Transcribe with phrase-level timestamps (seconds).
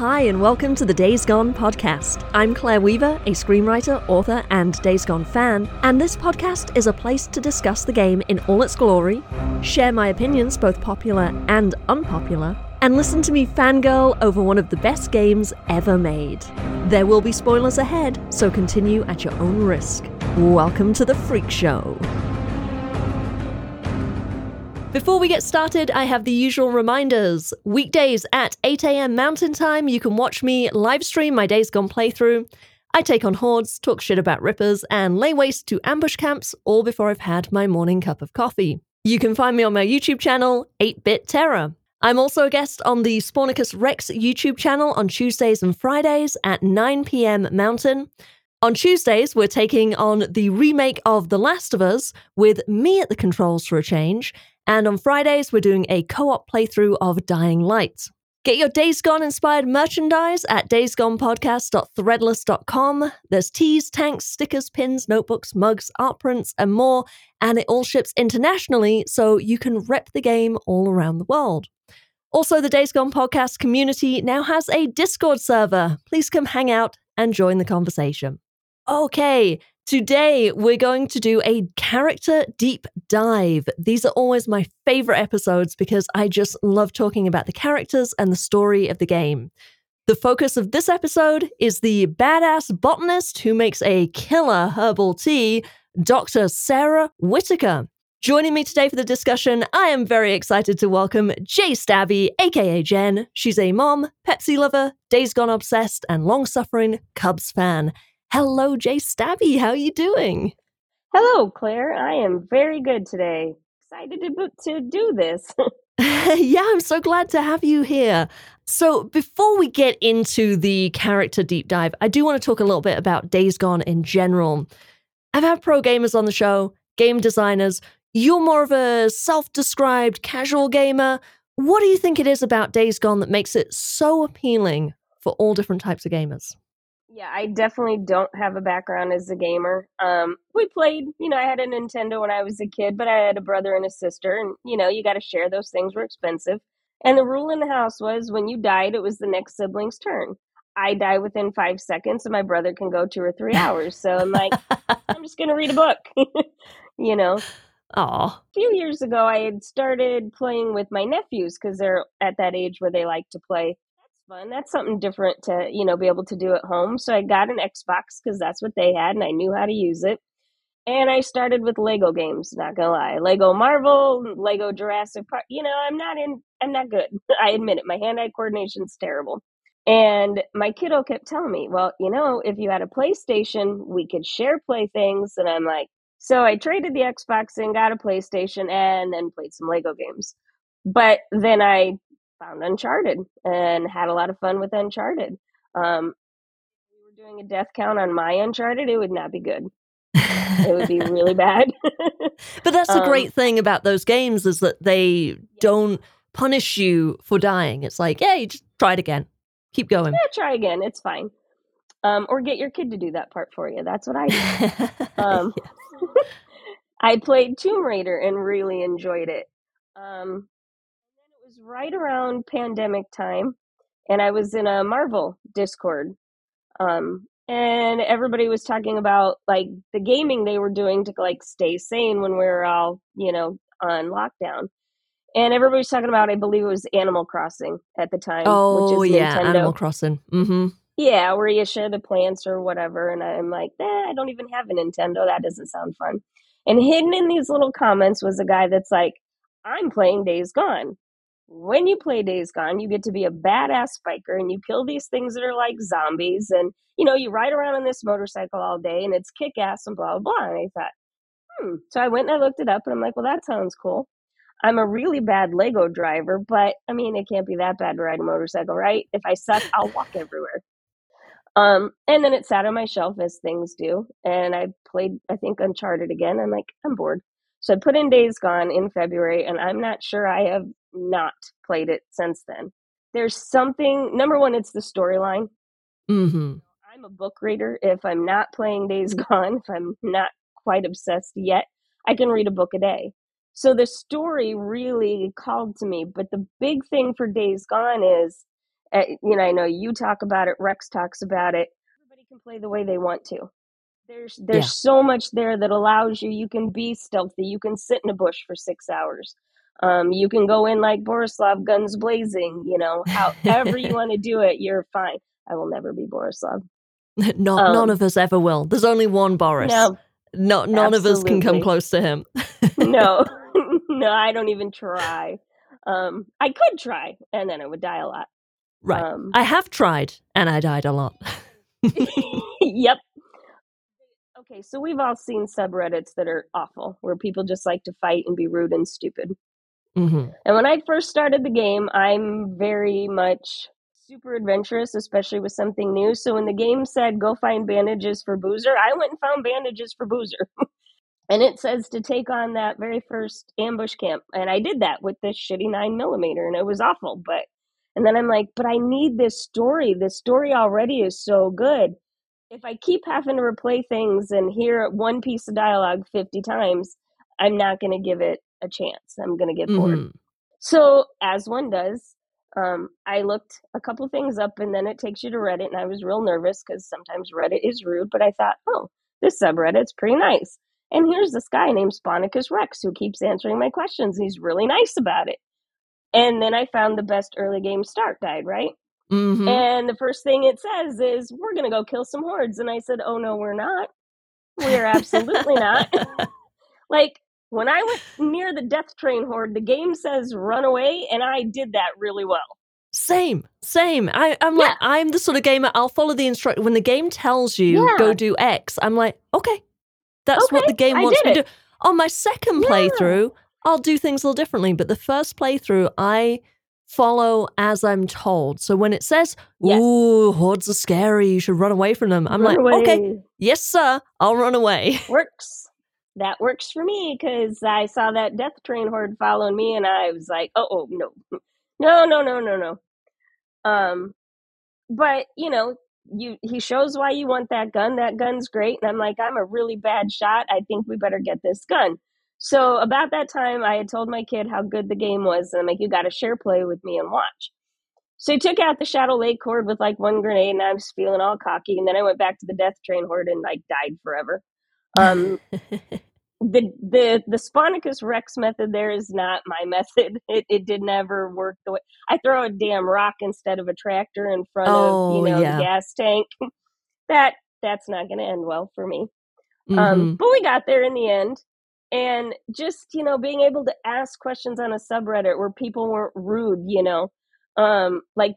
[0.00, 2.26] Hi, and welcome to the Days Gone podcast.
[2.32, 6.92] I'm Claire Weaver, a screenwriter, author, and Days Gone fan, and this podcast is a
[6.94, 9.22] place to discuss the game in all its glory,
[9.60, 14.70] share my opinions, both popular and unpopular, and listen to me fangirl over one of
[14.70, 16.46] the best games ever made.
[16.86, 20.06] There will be spoilers ahead, so continue at your own risk.
[20.38, 21.98] Welcome to the Freak Show.
[24.92, 27.54] Before we get started, I have the usual reminders.
[27.62, 29.14] Weekdays at 8 a.m.
[29.14, 32.52] Mountain Time, you can watch me live stream my Days Gone playthrough.
[32.92, 36.82] I take on hordes, talk shit about rippers, and lay waste to ambush camps all
[36.82, 38.80] before I've had my morning cup of coffee.
[39.04, 41.72] You can find me on my YouTube channel, 8-Bit Terror.
[42.02, 46.64] I'm also a guest on the Spornicus Rex YouTube channel on Tuesdays and Fridays at
[46.64, 47.46] 9 p.m.
[47.52, 48.10] Mountain.
[48.60, 53.08] On Tuesdays, we're taking on the remake of The Last of Us with me at
[53.08, 54.34] the controls for a change,
[54.70, 58.04] and on Fridays, we're doing a co op playthrough of Dying Light.
[58.44, 63.12] Get your Days Gone inspired merchandise at daysgonepodcast.threadless.com.
[63.30, 67.04] There's tees, tanks, stickers, pins, notebooks, mugs, art prints, and more,
[67.40, 71.66] and it all ships internationally so you can rep the game all around the world.
[72.30, 75.98] Also, the Days Gone podcast community now has a Discord server.
[76.08, 78.38] Please come hang out and join the conversation.
[78.88, 79.58] Okay,
[79.90, 83.64] Today, we're going to do a character deep dive.
[83.76, 88.30] These are always my favorite episodes because I just love talking about the characters and
[88.30, 89.50] the story of the game.
[90.06, 95.64] The focus of this episode is the badass botanist who makes a killer herbal tea,
[96.00, 96.46] Dr.
[96.46, 97.88] Sarah Whitaker.
[98.22, 102.84] Joining me today for the discussion, I am very excited to welcome Jay Stabby, aka
[102.84, 103.26] Jen.
[103.32, 107.92] She's a mom, Pepsi lover, Days Gone obsessed, and long suffering Cubs fan.
[108.32, 109.58] Hello, Jay Stabby.
[109.58, 110.52] How are you doing?
[111.12, 111.94] Hello, Claire.
[111.94, 113.54] I am very good today.
[113.82, 115.52] Excited to, to do this.
[115.98, 118.28] yeah, I'm so glad to have you here.
[118.66, 122.64] So, before we get into the character deep dive, I do want to talk a
[122.64, 124.68] little bit about Days Gone in general.
[125.34, 127.80] I've had pro gamers on the show, game designers.
[128.14, 131.18] You're more of a self described casual gamer.
[131.56, 135.32] What do you think it is about Days Gone that makes it so appealing for
[135.32, 136.54] all different types of gamers?
[137.12, 139.88] Yeah, I definitely don't have a background as a gamer.
[139.98, 143.08] Um, we played, you know, I had a Nintendo when I was a kid, but
[143.08, 145.50] I had a brother and a sister, and you know, you got to share.
[145.50, 146.60] Those things were expensive,
[147.04, 149.98] and the rule in the house was when you died, it was the next sibling's
[149.98, 150.36] turn.
[150.76, 153.96] I die within five seconds, and my brother can go two or three hours.
[153.96, 154.52] So I'm like,
[155.08, 155.98] I'm just gonna read a book,
[156.96, 157.40] you know.
[157.94, 158.26] Aw.
[158.26, 162.54] A few years ago, I had started playing with my nephews because they're at that
[162.54, 163.76] age where they like to play
[164.30, 164.48] fun.
[164.48, 166.98] That's something different to, you know, be able to do at home.
[166.98, 169.72] So I got an Xbox because that's what they had and I knew how to
[169.72, 170.20] use it.
[170.86, 173.18] And I started with Lego games, not gonna lie.
[173.18, 175.44] Lego Marvel, Lego Jurassic Park.
[175.50, 177.08] You know, I'm not in I'm not good.
[177.42, 177.84] I admit it.
[177.86, 179.42] My hand-eye coordination's terrible.
[179.86, 184.06] And my kiddo kept telling me, well, you know, if you had a PlayStation, we
[184.06, 185.34] could share playthings.
[185.36, 185.88] And I'm like,
[186.18, 190.34] so I traded the Xbox and got a PlayStation and then played some Lego games.
[190.84, 191.94] But then I
[192.40, 195.38] found Uncharted and had a lot of fun with Uncharted.
[195.74, 196.14] Um,
[196.82, 199.66] if we were doing a death count on my Uncharted, it would not be good.
[200.14, 201.70] it would be really bad.
[202.64, 206.00] but that's the um, great thing about those games is that they don't
[206.32, 207.84] punish you for dying.
[207.84, 209.26] It's like, yeah, you just try it again.
[209.72, 210.12] Keep going.
[210.12, 210.82] Yeah, try again.
[210.82, 211.30] It's fine.
[212.02, 213.84] Um, or get your kid to do that part for you.
[213.84, 214.88] That's what I do.
[215.22, 215.54] Um,
[217.02, 219.50] I played Tomb Raider and really enjoyed it.
[219.96, 220.48] Um,
[221.70, 223.54] right around pandemic time,
[224.08, 226.16] and I was in a Marvel Discord.
[226.80, 231.78] Um, and everybody was talking about like the gaming they were doing to like stay
[231.78, 234.68] sane when we were all, you know, on lockdown.
[235.34, 238.44] And everybody was talking about, I believe it was Animal Crossing at the time.
[238.46, 239.44] Oh, yeah, Nintendo.
[239.46, 240.18] Animal Crossing.
[240.32, 240.68] Mm-hmm.
[240.96, 243.10] Yeah, where you share the plants or whatever.
[243.10, 245.26] And I'm like, eh, I don't even have a Nintendo.
[245.26, 246.20] That doesn't sound fun.
[246.66, 249.14] And hidden in these little comments was a guy that's like,
[249.64, 250.96] I'm playing Days Gone
[251.50, 254.84] when you play Days Gone, you get to be a badass biker and you kill
[254.84, 256.48] these things that are like zombies.
[256.50, 259.82] And, you know, you ride around on this motorcycle all day and it's kick ass
[259.86, 260.48] and blah, blah, blah.
[260.48, 260.92] And I thought,
[261.58, 261.74] hmm.
[261.90, 264.06] So I went and I looked it up and I'm like, well, that sounds cool.
[264.62, 268.02] I'm a really bad Lego driver, but I mean, it can't be that bad to
[268.02, 269.06] ride a motorcycle, right?
[269.12, 270.62] If I suck, I'll walk everywhere.
[271.56, 274.06] Um, and then it sat on my shelf as things do.
[274.24, 276.38] And I played, I think, Uncharted again.
[276.38, 277.22] I'm like, I'm bored.
[277.60, 280.64] So I put in Days Gone in February, and I'm not sure I have
[280.94, 281.34] not
[281.66, 282.72] played it since then.
[283.12, 285.48] There's something, number one, it's the storyline.
[286.10, 286.54] Mm-hmm.
[286.92, 287.78] I'm a book reader.
[287.82, 291.64] If I'm not playing Days Gone, if I'm not quite obsessed yet,
[292.06, 293.12] I can read a book a day.
[293.52, 296.04] So the story really called to me.
[296.04, 298.44] But the big thing for Days Gone is
[298.92, 300.56] Uh, you know, I know you talk about it.
[300.58, 301.68] Rex talks about it.
[302.00, 303.48] Everybody can play the way they want to.
[304.08, 304.90] There's there's Yeah.
[304.90, 306.30] so much there that allows you.
[306.30, 307.44] You can be stealthy.
[307.44, 309.36] You can sit in a bush for six hours.
[309.82, 312.62] Um, you can go in like Borislav, guns blazing.
[312.66, 315.16] You know, however you want to do it, you're fine.
[315.50, 316.62] I will never be Borislav.
[317.36, 318.64] no, Um, none of us ever will.
[318.66, 319.70] There's only one Boris.
[319.72, 319.96] No,
[320.34, 322.24] No, none of us can come close to him.
[322.78, 323.24] no,
[323.88, 324.10] no.
[324.10, 325.38] I don't even try.
[325.86, 328.28] Um, I could try, and then I would die a lot.
[328.82, 329.02] Right.
[329.02, 331.14] Um, I have tried and I died a lot.
[332.60, 332.98] yep.
[334.38, 338.24] Okay, so we've all seen subreddits that are awful, where people just like to fight
[338.26, 339.36] and be rude and stupid.
[339.96, 343.68] Hmm And when I first started the game, I'm very much
[344.06, 346.14] super adventurous, especially with something new.
[346.14, 349.92] So when the game said go find bandages for Boozer, I went and found bandages
[349.96, 350.48] for Boozer.
[351.30, 354.22] and it says to take on that very first ambush camp.
[354.34, 357.22] And I did that with this shitty nine millimeter, and it was awful.
[357.24, 357.46] But
[357.96, 359.94] and then I'm like, but I need this story.
[359.94, 361.94] This story already is so good.
[362.50, 366.96] If I keep having to replay things and hear one piece of dialogue 50 times,
[367.40, 369.18] I'm not going to give it a chance.
[369.22, 370.00] I'm going to get bored.
[370.00, 370.06] hmm
[370.60, 372.14] So, as one does,
[372.56, 375.66] um, I looked a couple things up and then it takes you to Reddit.
[375.68, 378.90] And I was real nervous because sometimes Reddit is rude, but I thought, oh,
[379.22, 380.58] this subreddit's pretty nice.
[380.92, 384.18] And here's this guy named Spornicus Rex who keeps answering my questions.
[384.18, 385.38] He's really nice about it.
[386.12, 388.72] And then I found the best early game start guide, right?
[389.10, 392.58] hmm And the first thing it says is, we're going to go kill some hordes.
[392.58, 393.88] And I said, oh, no, we're not.
[394.56, 395.88] We're absolutely not.
[396.90, 397.20] like,
[397.50, 401.42] when I went near the death train horde, the game says run away, and I
[401.42, 402.40] did that really well.
[402.92, 404.10] Same, same.
[404.12, 405.70] I, I'm like, I'm the sort of gamer.
[405.76, 407.98] I'll follow the instruction when the game tells you Yeah.
[407.98, 408.78] go do X.
[408.82, 409.62] I'm like, okay,
[410.26, 411.48] that's what the game wants me to do.
[411.82, 412.68] On my second Yeah.
[412.68, 413.30] playthrough,
[413.64, 414.72] I'll do things a little differently.
[414.72, 416.40] But the first playthrough, I
[416.88, 418.60] follow as I'm told.
[418.60, 419.80] So when it says, Yes.
[419.80, 421.28] "Ooh, hordes are scary.
[421.28, 424.98] You should run away from them," I'm Run like, okay, yes, sir, I'll run away.
[425.08, 425.68] Works.
[426.16, 430.10] That works for me because I saw that death train horde following me, and I
[430.12, 431.10] was like, oh, oh no.
[431.82, 432.78] No, no, no, no, no.
[433.64, 434.12] Um,
[434.90, 435.76] but you know,
[436.12, 437.96] you he shows why you want that gun.
[437.96, 440.46] That gun's great, and I'm like, I'm a really bad shot.
[440.50, 441.96] I think we better get this gun.
[442.38, 445.60] So about that time, I had told my kid how good the game was, and
[445.60, 447.50] I'm like, you got to share play with me and watch.
[448.18, 450.92] So he took out the Shadow Lake horde with like one grenade, and I was
[450.94, 451.78] feeling all cocky.
[451.78, 454.42] And then I went back to the Death Train horde and like died forever.
[454.98, 455.38] Um,
[456.40, 460.18] the the the Spornicus Rex method there is not my method.
[460.28, 463.74] It it did never work the way I throw a damn rock instead of a
[463.74, 465.56] tractor in front of Oh, you know yeah.
[465.58, 466.26] the gas tank.
[467.08, 469.06] that that's not going to end well for me.
[469.70, 469.78] Mhm.
[469.78, 471.42] Um, but we got there in the end,
[471.92, 476.12] and just you know being able to ask questions on a subreddit where people weren't
[476.16, 477.10] rude, you know,
[477.56, 478.34] um, like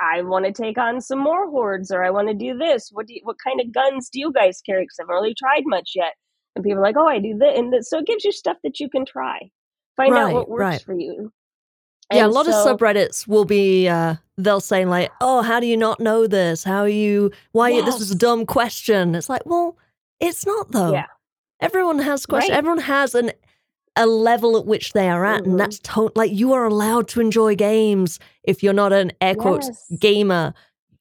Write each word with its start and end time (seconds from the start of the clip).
I 0.00 0.22
want 0.22 0.46
to 0.46 0.52
take 0.52 0.78
on 0.78 1.00
some 1.00 1.18
more 1.18 1.48
hordes, 1.50 1.90
or 1.90 2.02
I 2.04 2.10
want 2.10 2.28
to 2.28 2.34
do 2.34 2.56
this. 2.56 2.90
What 2.92 3.06
do 3.06 3.14
you, 3.14 3.20
what 3.24 3.36
kind 3.44 3.60
of 3.60 3.72
guns 3.72 4.08
do 4.10 4.18
you 4.18 4.32
guys 4.32 4.60
carry? 4.64 4.82
Because 4.84 4.98
I 4.98 5.02
haven't 5.02 5.14
really 5.14 5.34
tried 5.34 5.62
much 5.64 5.92
yet. 5.94 6.14
And 6.54 6.64
people 6.64 6.80
are 6.80 6.82
like, 6.82 6.96
oh, 6.98 7.06
I 7.06 7.18
do 7.18 7.36
that, 7.38 7.56
and 7.56 7.72
th- 7.72 7.84
so 7.84 7.98
it 7.98 8.06
gives 8.06 8.24
you 8.24 8.32
stuff 8.32 8.56
that 8.64 8.80
you 8.80 8.88
can 8.88 9.06
try. 9.06 9.50
Find 9.96 10.14
out 10.14 10.32
what 10.32 10.48
works 10.48 10.60
right. 10.60 10.82
for 10.82 10.94
you. 10.94 11.32
yeah, 12.12 12.26
a 12.26 12.28
lot 12.28 12.46
so- 12.46 12.70
of 12.70 12.78
subreddits 12.78 13.26
will 13.26 13.44
be 13.44 13.88
uh 13.88 14.16
they'll 14.36 14.60
say 14.60 14.84
like, 14.84 15.10
"Oh, 15.20 15.42
how 15.42 15.60
do 15.60 15.66
you 15.66 15.76
not 15.76 16.00
know 16.00 16.26
this? 16.26 16.64
How 16.64 16.80
are 16.80 16.88
you 16.88 17.30
why 17.52 17.80
this 17.82 18.00
is 18.00 18.10
a 18.10 18.16
dumb 18.16 18.46
question." 18.46 19.14
It's 19.14 19.28
like, 19.28 19.46
"Well, 19.46 19.76
it's 20.20 20.46
not 20.46 20.72
though." 20.72 20.92
Yeah. 20.92 21.06
Everyone 21.60 22.00
has 22.00 22.26
questions. 22.26 22.50
Right. 22.50 22.58
Everyone 22.58 22.80
has 22.80 23.14
an 23.14 23.30
a 23.96 24.06
level 24.06 24.56
at 24.56 24.64
which 24.66 24.92
they 24.92 25.08
are 25.08 25.24
at, 25.24 25.42
Mhm. 25.42 25.46
and 25.46 25.60
that's 25.60 25.78
to- 25.80 26.10
like 26.14 26.32
you 26.32 26.52
are 26.52 26.64
allowed 26.64 27.08
to 27.08 27.20
enjoy 27.20 27.54
games 27.54 28.18
if 28.44 28.62
you're 28.62 28.72
not 28.72 28.92
an 28.92 29.12
air 29.20 29.34
quotes 29.34 29.68
Yes. 29.68 29.98
gamer. 30.00 30.54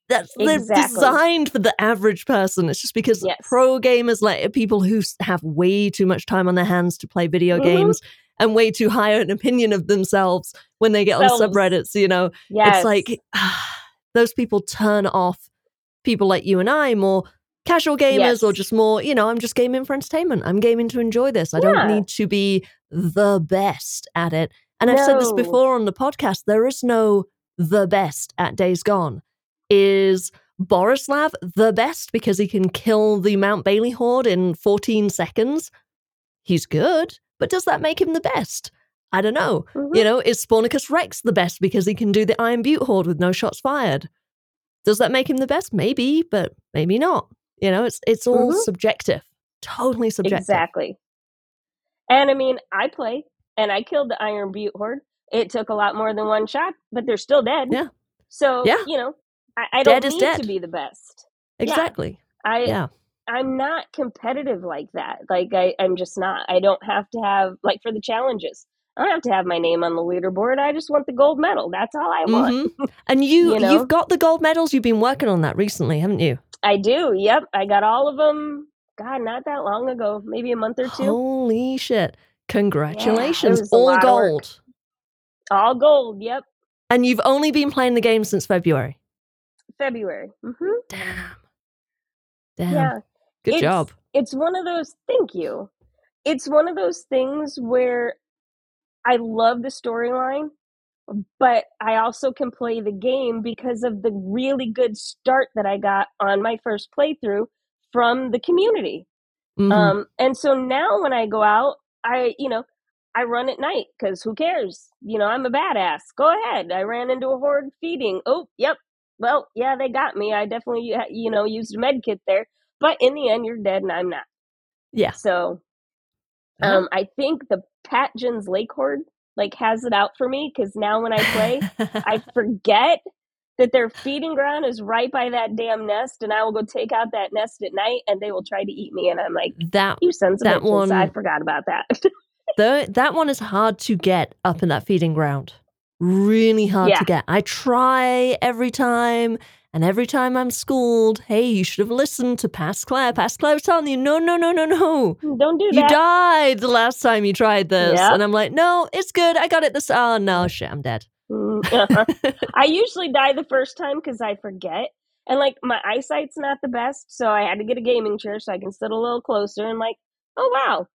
That's 0.10 0.34
they're 0.38 0.56
Exactly. 0.58 0.96
designed 0.96 1.52
for 1.54 1.60
the 1.60 1.74
average 1.82 2.26
person. 2.26 2.70
It's 2.70 2.82
just 2.82 2.94
because 2.94 3.24
Yes. 3.26 3.38
pro 3.48 3.80
gamers, 3.80 4.22
like 4.22 4.52
people 4.52 4.82
who 4.82 5.02
have 5.22 5.42
way 5.42 5.90
too 5.90 6.06
much 6.06 6.26
time 6.26 6.50
on 6.50 6.56
their 6.56 6.66
hands 6.66 6.98
to 6.98 7.08
play 7.08 7.28
video 7.28 7.60
Mhm. 7.60 7.64
games 7.64 8.02
and 8.40 8.54
way 8.54 8.72
too 8.72 8.90
high 8.90 9.12
an 9.14 9.32
opinion 9.32 9.72
of 9.72 9.88
themselves 9.88 10.54
when 10.80 10.92
they 10.92 11.06
get 11.06 11.22
on 11.22 11.30
Selves. 11.30 11.42
subreddits, 11.56 11.96
you 11.96 12.10
know, 12.10 12.30
Yes. 12.50 12.78
it's 12.78 12.86
like 12.86 13.22
those 14.14 14.34
people 14.34 14.60
turn 14.60 15.06
off 15.08 15.50
people 16.04 16.28
like 16.28 16.46
you 16.46 16.60
and 16.60 16.70
I, 16.70 16.94
more 16.96 17.24
casual 17.64 17.96
gamers 17.96 18.44
or 18.44 18.52
just 18.52 18.74
more, 18.74 19.02
you 19.02 19.14
know, 19.16 19.30
I'm 19.30 19.38
just 19.40 19.56
gaming 19.56 19.86
for 19.86 19.94
entertainment. 19.94 20.42
I'm 20.46 20.60
gaming 20.60 20.90
to 20.90 21.00
enjoy 21.00 21.32
this. 21.32 21.54
I 21.54 21.60
Yeah. 21.60 21.72
don't 21.72 21.88
need 21.96 22.08
to 22.10 22.28
be 22.28 22.66
the 22.92 23.40
best 23.40 24.08
at 24.16 24.34
it. 24.34 24.52
And 24.80 24.90
I've 24.92 25.00
said 25.00 25.20
this 25.20 25.32
before 25.34 25.76
on 25.76 25.86
the 25.86 25.94
podcast 25.94 26.44
there 26.48 26.66
is 26.68 26.84
no 26.84 27.26
the 27.58 27.88
best 27.88 28.34
at 28.38 28.56
Days 28.56 28.84
Gone. 28.84 29.22
Is 29.70 30.32
Borislav 30.62 31.32
the 31.42 31.72
best 31.72 32.12
because 32.12 32.38
he 32.38 32.48
can 32.48 32.70
kill 32.70 33.20
the 33.20 33.36
Mount 33.36 33.64
Bailey 33.64 33.92
horde 33.92 34.28
in 34.28 34.54
14 34.56 35.10
seconds? 35.10 35.72
He's 36.44 36.66
good, 36.66 37.18
but 37.40 37.50
does 37.50 37.66
that 37.66 37.82
make 37.82 38.02
him 38.02 38.14
the 38.14 38.22
best? 38.22 38.72
I 39.12 39.22
don't 39.22 39.34
know. 39.34 39.66
Mhm. 39.76 39.96
You 39.96 40.04
know, 40.04 40.20
is 40.20 40.44
Spornicus 40.44 40.90
Rex 40.90 41.22
the 41.22 41.34
best 41.34 41.60
because 41.62 41.86
he 41.86 41.94
can 41.94 42.12
do 42.12 42.26
the 42.26 42.40
Iron 42.42 42.62
Butte 42.62 42.84
Horde 42.84 43.08
with 43.08 43.20
no 43.20 43.32
shots 43.32 43.60
fired? 43.60 44.10
Does 44.86 44.98
that 44.98 45.12
make 45.12 45.30
him 45.30 45.38
the 45.38 45.48
best? 45.48 45.74
Maybe, 45.74 46.24
but 46.30 46.54
maybe 46.74 46.98
not. 46.98 47.28
You 47.62 47.70
know, 47.72 47.84
it's 47.86 48.00
it's 48.08 48.26
all 48.26 48.52
Mhm. 48.54 48.58
subjective. 48.64 49.22
Totally 49.62 50.10
subjective. 50.10 50.40
Exactly. 50.40 50.98
And 52.12 52.30
I 52.30 52.34
mean, 52.34 52.58
I 52.72 52.88
play 52.90 53.26
and 53.58 53.72
I 53.72 53.84
killed 53.84 54.10
the 54.10 54.22
Iron 54.22 54.52
Butte 54.52 54.74
Horde. 54.76 55.00
It 55.32 55.50
took 55.50 55.70
a 55.70 55.74
lot 55.74 55.96
more 55.96 56.14
than 56.14 56.26
one 56.26 56.46
shot, 56.48 56.74
but 56.92 57.06
they're 57.06 57.18
still 57.18 57.42
dead. 57.42 57.70
Yeah. 57.72 57.88
So, 58.30 58.64
Yeah. 58.66 58.84
you 58.88 58.98
know, 58.98 59.16
I, 59.58 59.66
I 59.80 59.84
don't 59.84 60.04
need 60.04 60.20
dead. 60.20 60.42
to 60.42 60.48
be 60.48 60.60
the 60.60 60.68
best. 60.68 61.26
Yeah. 61.60 61.64
Exactly. 61.64 62.20
I 62.46 62.64
Yeah. 62.66 62.88
I'm 63.28 63.56
not 63.56 63.86
competitive 63.94 64.64
like 64.64 64.88
that. 64.94 65.20
Like 65.30 65.50
I, 65.54 65.74
I'm 65.80 65.96
just 65.96 66.18
not. 66.18 66.46
I 66.50 66.60
don't 66.60 66.84
have 66.84 67.10
to 67.12 67.22
have 67.22 67.54
like 67.64 67.80
for 67.82 67.92
the 67.92 68.02
challenges. 68.02 68.66
I 68.98 69.04
don't 69.04 69.12
have 69.12 69.22
to 69.22 69.32
have 69.32 69.46
my 69.46 69.58
name 69.58 69.84
on 69.86 69.96
the 69.96 70.02
leaderboard. 70.02 70.58
I 70.60 70.74
just 70.74 70.90
want 70.90 71.06
the 71.06 71.14
gold 71.14 71.40
medal. 71.40 71.70
That's 71.70 71.96
all 71.96 72.12
I 72.12 72.26
want. 72.30 72.74
Mhm. 72.78 72.90
And 73.08 73.24
you, 73.34 73.54
You 73.54 73.60
know? 73.60 73.72
you've 73.72 73.88
got 73.88 74.10
the 74.10 74.18
gold 74.18 74.42
medals. 74.42 74.74
You've 74.74 74.84
been 74.84 75.00
working 75.00 75.30
on 75.30 75.42
that 75.42 75.56
recently, 75.56 76.00
haven't 76.02 76.20
you? 76.20 76.40
I 76.64 76.76
do. 76.78 77.14
Yep. 77.16 77.44
I 77.54 77.66
got 77.66 77.84
all 77.84 78.08
of 78.10 78.18
them. 78.18 78.68
God, 79.02 79.22
not 79.22 79.46
that 79.46 79.64
long 79.64 79.90
ago. 79.90 80.22
Maybe 80.26 80.52
a 80.52 80.56
month 80.56 80.80
or 80.80 80.88
two. 80.90 81.04
Holy 81.04 81.78
shit! 81.78 82.18
Congratulations! 82.48 83.62
a 83.62 83.76
all 83.76 83.86
lot 83.86 84.04
of 84.06 84.14
work. 84.14 84.30
gold. 84.32 84.62
All 85.52 85.76
gold. 85.76 86.22
Yep. 86.22 86.44
And 86.90 87.06
you've 87.06 87.22
only 87.24 87.52
been 87.52 87.72
playing 87.72 87.94
the 87.94 88.02
game 88.02 88.24
since 88.24 88.46
February. 88.46 88.98
February. 89.78 90.30
hmm 90.44 90.52
Damn. 90.90 91.32
Damn. 92.58 92.74
Yeah. 92.74 93.00
Good 93.44 93.56
It's- 93.56 93.62
job. 93.62 93.92
It's 94.14 94.34
one 94.34 94.58
of 94.58 94.66
those, 94.66 94.94
thank 95.08 95.34
you. 95.34 95.70
It's 96.26 96.48
one 96.50 96.68
of 96.68 96.76
those 96.76 97.04
things 97.10 97.58
where 97.60 98.16
I 99.06 99.16
love 99.16 99.62
the 99.62 99.70
storyline, 99.70 100.50
but 101.40 101.64
I 101.80 101.96
also 101.96 102.34
can 102.34 102.52
play 102.52 102.82
the 102.82 102.92
game 102.92 103.42
because 103.42 103.84
of 103.84 104.02
the 104.02 104.12
really 104.12 104.70
good 104.70 104.98
start 104.98 105.48
that 105.56 105.66
I 105.66 105.78
got 105.78 106.10
on 106.20 106.42
my 106.42 106.60
first 106.62 106.90
playthrough 106.98 107.46
from 107.94 108.32
the 108.32 108.40
community. 108.40 109.06
Mhm. 109.60 109.72
Um, 109.72 110.06
and 110.20 110.38
so 110.38 110.56
now 110.56 111.02
when 111.02 111.14
I 111.14 111.26
go 111.28 111.44
out, 111.44 111.78
I, 112.04 112.36
you 112.40 112.50
know, 112.50 112.64
I 113.16 113.24
run 113.24 113.50
at 113.50 113.60
night 113.60 113.88
because 114.00 114.22
who 114.24 114.34
cares? 114.36 114.90
You 115.02 115.20
know, 115.20 115.26
I'm 115.26 115.46
a 115.46 115.50
badass. 115.52 116.02
Go 116.18 116.30
ahead. 116.32 116.72
I 116.72 116.84
ran 116.84 117.10
into 117.10 117.28
a 117.30 117.38
horde 117.38 117.70
feeding. 117.82 118.22
Oh, 118.26 118.48
yep. 118.58 118.78
Well, 119.20 119.48
yeah, 119.56 119.76
they 119.76 119.90
got 119.90 120.16
me. 120.16 120.34
I 120.34 120.46
definitely, 120.46 120.94
you 121.10 121.30
know, 121.32 121.46
used 121.46 121.76
a 121.76 121.80
med 121.80 122.02
kit 122.04 122.22
there. 122.28 122.48
But 122.80 122.98
in 123.02 123.14
the 123.14 123.30
end, 123.30 123.46
you're 123.46 123.58
dead 123.58 123.84
and 123.84 123.92
I'm 123.92 124.10
not. 124.10 124.24
yeah. 124.94 125.12
So 125.12 125.62
um, 126.62 126.88
I 126.92 127.08
think 127.16 127.48
the 127.50 127.62
Patjens 127.88 128.48
Lake 128.48 128.72
Horde 128.74 129.02
like 129.38 129.54
has 129.56 129.84
it 129.86 129.94
out 129.94 130.12
for 130.18 130.28
me 130.30 130.52
because 130.56 130.76
now 130.76 131.02
when 131.02 131.14
I 131.14 131.26
play, 131.26 131.64
I 132.06 132.22
forget 132.34 133.00
that 133.58 133.72
their 133.72 133.90
feeding 133.90 134.34
ground 134.36 134.66
is 134.66 134.82
right 134.82 135.12
by 135.12 135.30
that 135.30 135.56
damn 135.56 135.86
nest, 135.86 136.24
and 136.24 136.32
I 136.34 136.44
will 136.44 136.52
go 136.52 136.62
take 136.64 136.92
out 136.92 137.08
that 137.12 137.32
nest 137.34 137.62
at 137.64 137.74
night, 137.74 138.02
and 138.08 138.20
they 138.20 138.32
will 138.32 138.44
try 138.44 138.64
to 138.64 138.72
eat 138.72 138.94
me, 138.94 139.10
and 139.10 139.20
I'm 139.20 139.34
like, 139.34 139.54
that 139.72 139.98
"You 140.02 140.12
sons 140.12 140.42
of 140.42 140.46
That 140.46 140.62
bitches! 140.62 140.92
I 140.92 141.00
one- 141.06 141.12
forgot 141.12 141.42
about 141.42 141.66
that." 141.68 141.86
the, 142.58 142.88
that 142.90 143.14
one 143.14 143.30
is 143.30 143.40
hard 143.40 143.78
to 143.80 143.96
get 143.96 144.36
up 144.46 144.64
in 144.64 144.70
that 144.70 144.86
feeding 144.86 145.14
ground. 145.14 145.54
Really 146.00 146.68
hard 146.68 146.90
Yeah. 146.90 147.00
to 147.00 147.06
get. 147.06 147.24
I 147.28 147.42
try 147.42 148.36
every 148.42 148.72
time, 148.72 149.38
and 149.74 149.84
every 149.84 150.08
time 150.08 150.36
I'm 150.36 150.50
schooled, 150.50 151.20
hey, 151.28 151.44
you 151.46 151.64
should 151.64 151.84
have 151.84 151.92
listened 151.92 152.40
to 152.40 152.50
Past 152.50 152.88
Claire. 152.88 153.14
Past 153.14 153.40
Claire 153.40 153.54
was 153.54 153.62
telling 153.62 153.88
you, 153.88 153.98
no, 153.98 154.18
no, 154.18 154.36
no, 154.36 154.52
no, 154.52 154.66
no. 154.66 155.16
Mm, 155.24 155.38
don't 155.38 155.58
do 155.60 155.70
that. 155.72 155.76
You 155.76 155.88
died 155.88 156.60
the 156.60 156.68
last 156.68 157.02
time 157.02 157.24
you 157.24 157.34
tried 157.34 157.70
this. 157.70 158.00
Yep. 158.00 158.14
And 158.14 158.24
I'm 158.24 158.32
like, 158.32 158.52
no, 158.52 158.90
it's 158.92 159.12
good. 159.12 159.38
I 159.38 159.48
got 159.48 159.64
it 159.64 159.74
this. 159.74 159.92
Ah, 159.92 160.16
oh, 160.16 160.18
no, 160.18 160.48
shit, 160.48 160.72
I'm 160.72 160.82
dead. 160.82 161.06
Mm, 161.32 161.66
uh-huh. 161.72 162.34
I 162.54 162.66
usually 162.66 163.12
die 163.12 163.34
the 163.34 163.46
first 163.46 163.78
time 163.78 163.98
because 163.98 164.22
I 164.22 164.36
forget. 164.36 164.90
And 165.28 165.40
like 165.40 165.56
my 165.64 165.80
eyesight's 165.86 166.38
not 166.38 166.58
the 166.62 166.68
best, 166.68 167.16
so 167.16 167.30
I 167.30 167.44
had 167.44 167.60
to 167.60 167.64
get 167.64 167.78
a 167.78 167.82
gaming 167.82 168.18
chair 168.18 168.40
so 168.40 168.52
I 168.52 168.58
can 168.58 168.72
sit 168.72 168.92
a 168.92 168.98
little 168.98 169.22
closer 169.22 169.68
and 169.68 169.80
like, 169.80 169.96
oh 170.36 170.50
wow, 170.52 170.88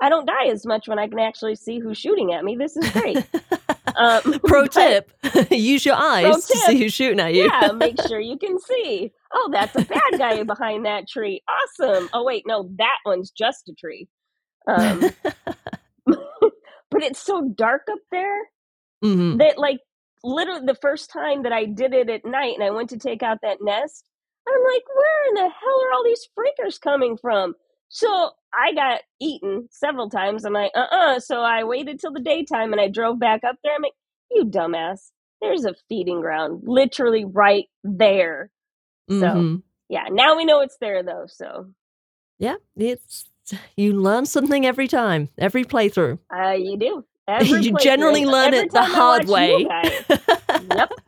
I 0.00 0.08
don't 0.08 0.26
die 0.26 0.46
as 0.46 0.64
much 0.64 0.88
when 0.88 0.98
I 0.98 1.08
can 1.08 1.18
actually 1.18 1.56
see 1.56 1.78
who's 1.78 1.98
shooting 1.98 2.32
at 2.32 2.44
me. 2.44 2.56
This 2.56 2.76
is 2.76 2.90
great. 2.90 3.18
Um, 3.94 4.40
Pro 4.46 4.66
tip 4.66 5.12
use 5.50 5.84
your 5.84 5.96
eyes 5.96 6.46
to 6.46 6.56
see 6.56 6.78
who's 6.78 6.94
shooting 6.94 7.20
at 7.20 7.34
you. 7.34 7.44
yeah, 7.44 7.72
make 7.72 8.00
sure 8.06 8.20
you 8.20 8.38
can 8.38 8.58
see. 8.58 9.12
Oh, 9.32 9.50
that's 9.52 9.74
a 9.76 9.84
bad 9.84 10.18
guy 10.18 10.42
behind 10.44 10.86
that 10.86 11.08
tree. 11.08 11.42
Awesome. 11.46 12.08
Oh 12.14 12.24
wait, 12.24 12.44
no, 12.46 12.70
that 12.78 12.96
one's 13.04 13.30
just 13.30 13.68
a 13.68 13.74
tree. 13.74 14.08
Um, 14.66 15.10
but 16.06 17.02
it's 17.02 17.20
so 17.22 17.52
dark 17.54 17.82
up 17.90 17.98
there 18.10 18.38
Mhm. 19.02 19.38
that 19.38 19.58
like 19.58 19.80
literally 20.24 20.66
the 20.66 20.74
first 20.76 21.10
time 21.10 21.42
that 21.42 21.52
I 21.52 21.64
did 21.66 21.94
it 21.94 22.08
at 22.10 22.24
night 22.24 22.54
and 22.54 22.64
I 22.64 22.70
went 22.70 22.90
to 22.90 22.98
take 22.98 23.22
out 23.22 23.38
that 23.42 23.58
nest, 23.60 24.04
I'm 24.48 24.62
like, 24.72 24.82
where 24.94 25.28
in 25.28 25.34
the 25.34 25.40
hell 25.42 25.82
are 25.84 25.92
all 25.94 26.04
these 26.04 26.28
freakers 26.38 26.80
coming 26.80 27.16
from? 27.16 27.54
So 27.88 28.30
I 28.54 28.72
got 28.74 29.00
eaten 29.20 29.68
several 29.70 30.10
times. 30.10 30.44
I'm 30.44 30.52
like, 30.54 30.72
uh 30.74 30.86
uh 30.90 31.20
So 31.20 31.40
I 31.42 31.64
waited 31.64 32.00
till 32.00 32.12
the 32.12 32.20
daytime 32.20 32.72
and 32.72 32.80
I 32.80 32.88
drove 32.88 33.18
back 33.18 33.44
up 33.44 33.56
there. 33.62 33.74
I'm 33.74 33.82
like, 33.82 33.92
you 34.30 34.44
dumbass. 34.46 35.10
There's 35.40 35.64
a 35.64 35.74
feeding 35.88 36.20
ground 36.20 36.62
literally 36.64 37.24
right 37.24 37.66
there. 37.84 38.50
So 39.08 39.48
Mhm. 39.48 39.62
yeah, 39.88 40.06
now 40.10 40.36
we 40.36 40.44
know 40.44 40.60
it's 40.60 40.78
there 40.80 41.02
though. 41.02 41.26
So 41.28 41.72
Yeah, 42.38 42.56
it's 42.76 43.28
you 43.76 43.92
learn 43.94 44.26
something 44.26 44.66
every 44.66 44.88
time, 44.88 45.28
every 45.38 45.64
playthrough. 45.64 46.18
uh, 46.34 46.52
you 46.52 46.76
do. 46.78 47.04
Every 47.28 47.60
you 47.62 47.76
generally 47.78 48.24
learn 48.24 48.54
it 48.54 48.72
the 48.72 48.82
hard 48.82 49.28
way. 49.28 49.66
yep. 50.74 50.90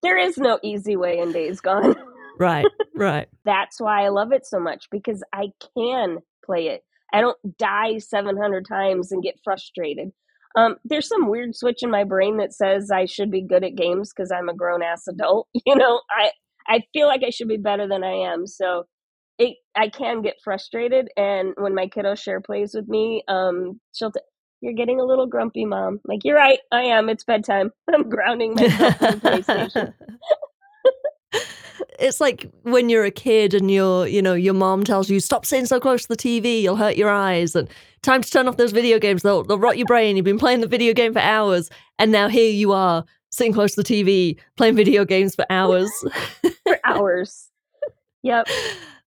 There 0.00 0.16
is 0.16 0.38
no 0.38 0.60
easy 0.62 0.94
way 0.94 1.18
in 1.18 1.32
Days 1.32 1.60
Gone. 1.60 1.96
right, 2.38 2.64
right. 2.94 3.28
That's 3.44 3.80
why 3.80 4.04
I 4.04 4.10
love 4.10 4.30
it 4.30 4.46
so 4.46 4.60
much 4.60 4.86
because 4.92 5.24
I 5.32 5.46
can 5.76 6.18
play 6.46 6.68
it. 6.68 6.82
I 7.12 7.20
don't 7.20 7.36
die 7.58 7.98
700 7.98 8.64
times 8.64 9.10
and 9.10 9.24
get 9.24 9.40
frustrated. 9.42 10.12
Um, 10.56 10.76
there's 10.84 11.08
some 11.08 11.28
weird 11.28 11.56
switch 11.56 11.82
in 11.82 11.90
my 11.90 12.04
brain 12.04 12.36
that 12.36 12.52
says 12.52 12.90
I 12.92 13.06
should 13.06 13.30
be 13.30 13.42
good 13.42 13.64
at 13.64 13.74
games 13.74 14.12
because 14.14 14.30
I'm 14.30 14.48
a 14.48 14.54
grown 14.54 14.82
ass 14.82 15.08
adult. 15.08 15.48
You 15.66 15.74
know, 15.74 16.00
I 16.10 16.30
I 16.68 16.82
feel 16.92 17.08
like 17.08 17.22
I 17.26 17.30
should 17.30 17.48
be 17.48 17.56
better 17.56 17.88
than 17.88 18.04
I 18.04 18.32
am. 18.32 18.46
So 18.46 18.84
it 19.38 19.56
I 19.76 19.88
can 19.88 20.22
get 20.22 20.36
frustrated, 20.44 21.08
and 21.16 21.54
when 21.56 21.74
my 21.74 21.88
kiddo 21.88 22.14
share 22.14 22.40
plays 22.40 22.72
with 22.74 22.88
me, 22.88 23.24
um, 23.28 23.80
she'll. 23.92 24.12
T- 24.12 24.20
you're 24.60 24.72
getting 24.72 25.00
a 25.00 25.04
little 25.04 25.26
grumpy, 25.26 25.64
mom. 25.64 26.00
Like 26.04 26.24
you're 26.24 26.36
right, 26.36 26.58
I 26.72 26.82
am. 26.82 27.08
It's 27.08 27.24
bedtime. 27.24 27.72
I'm 27.94 28.08
grounding 28.08 28.54
myself 28.54 28.98
the 28.98 29.06
PlayStation. 29.06 29.94
it's 31.98 32.20
like 32.20 32.50
when 32.62 32.88
you're 32.88 33.04
a 33.04 33.10
kid 33.10 33.54
and 33.54 33.70
your, 33.70 34.06
you 34.06 34.22
know, 34.22 34.34
your 34.34 34.54
mom 34.54 34.84
tells 34.84 35.10
you 35.10 35.20
stop 35.20 35.46
sitting 35.46 35.66
so 35.66 35.80
close 35.80 36.02
to 36.02 36.08
the 36.08 36.16
TV, 36.16 36.62
you'll 36.62 36.76
hurt 36.76 36.96
your 36.96 37.10
eyes, 37.10 37.54
and 37.54 37.68
time 38.02 38.22
to 38.22 38.30
turn 38.30 38.48
off 38.48 38.56
those 38.56 38.72
video 38.72 38.98
games. 38.98 39.22
They'll 39.22 39.44
they'll 39.44 39.58
rot 39.58 39.78
your 39.78 39.86
brain. 39.86 40.16
You've 40.16 40.24
been 40.24 40.38
playing 40.38 40.60
the 40.60 40.66
video 40.66 40.92
game 40.92 41.12
for 41.12 41.20
hours, 41.20 41.70
and 41.98 42.10
now 42.10 42.28
here 42.28 42.50
you 42.50 42.72
are 42.72 43.04
sitting 43.30 43.52
close 43.52 43.74
to 43.74 43.82
the 43.82 43.88
TV 43.88 44.36
playing 44.56 44.76
video 44.76 45.04
games 45.04 45.34
for 45.34 45.46
hours. 45.50 45.90
for 46.64 46.78
hours. 46.84 47.48
Yep. 48.22 48.48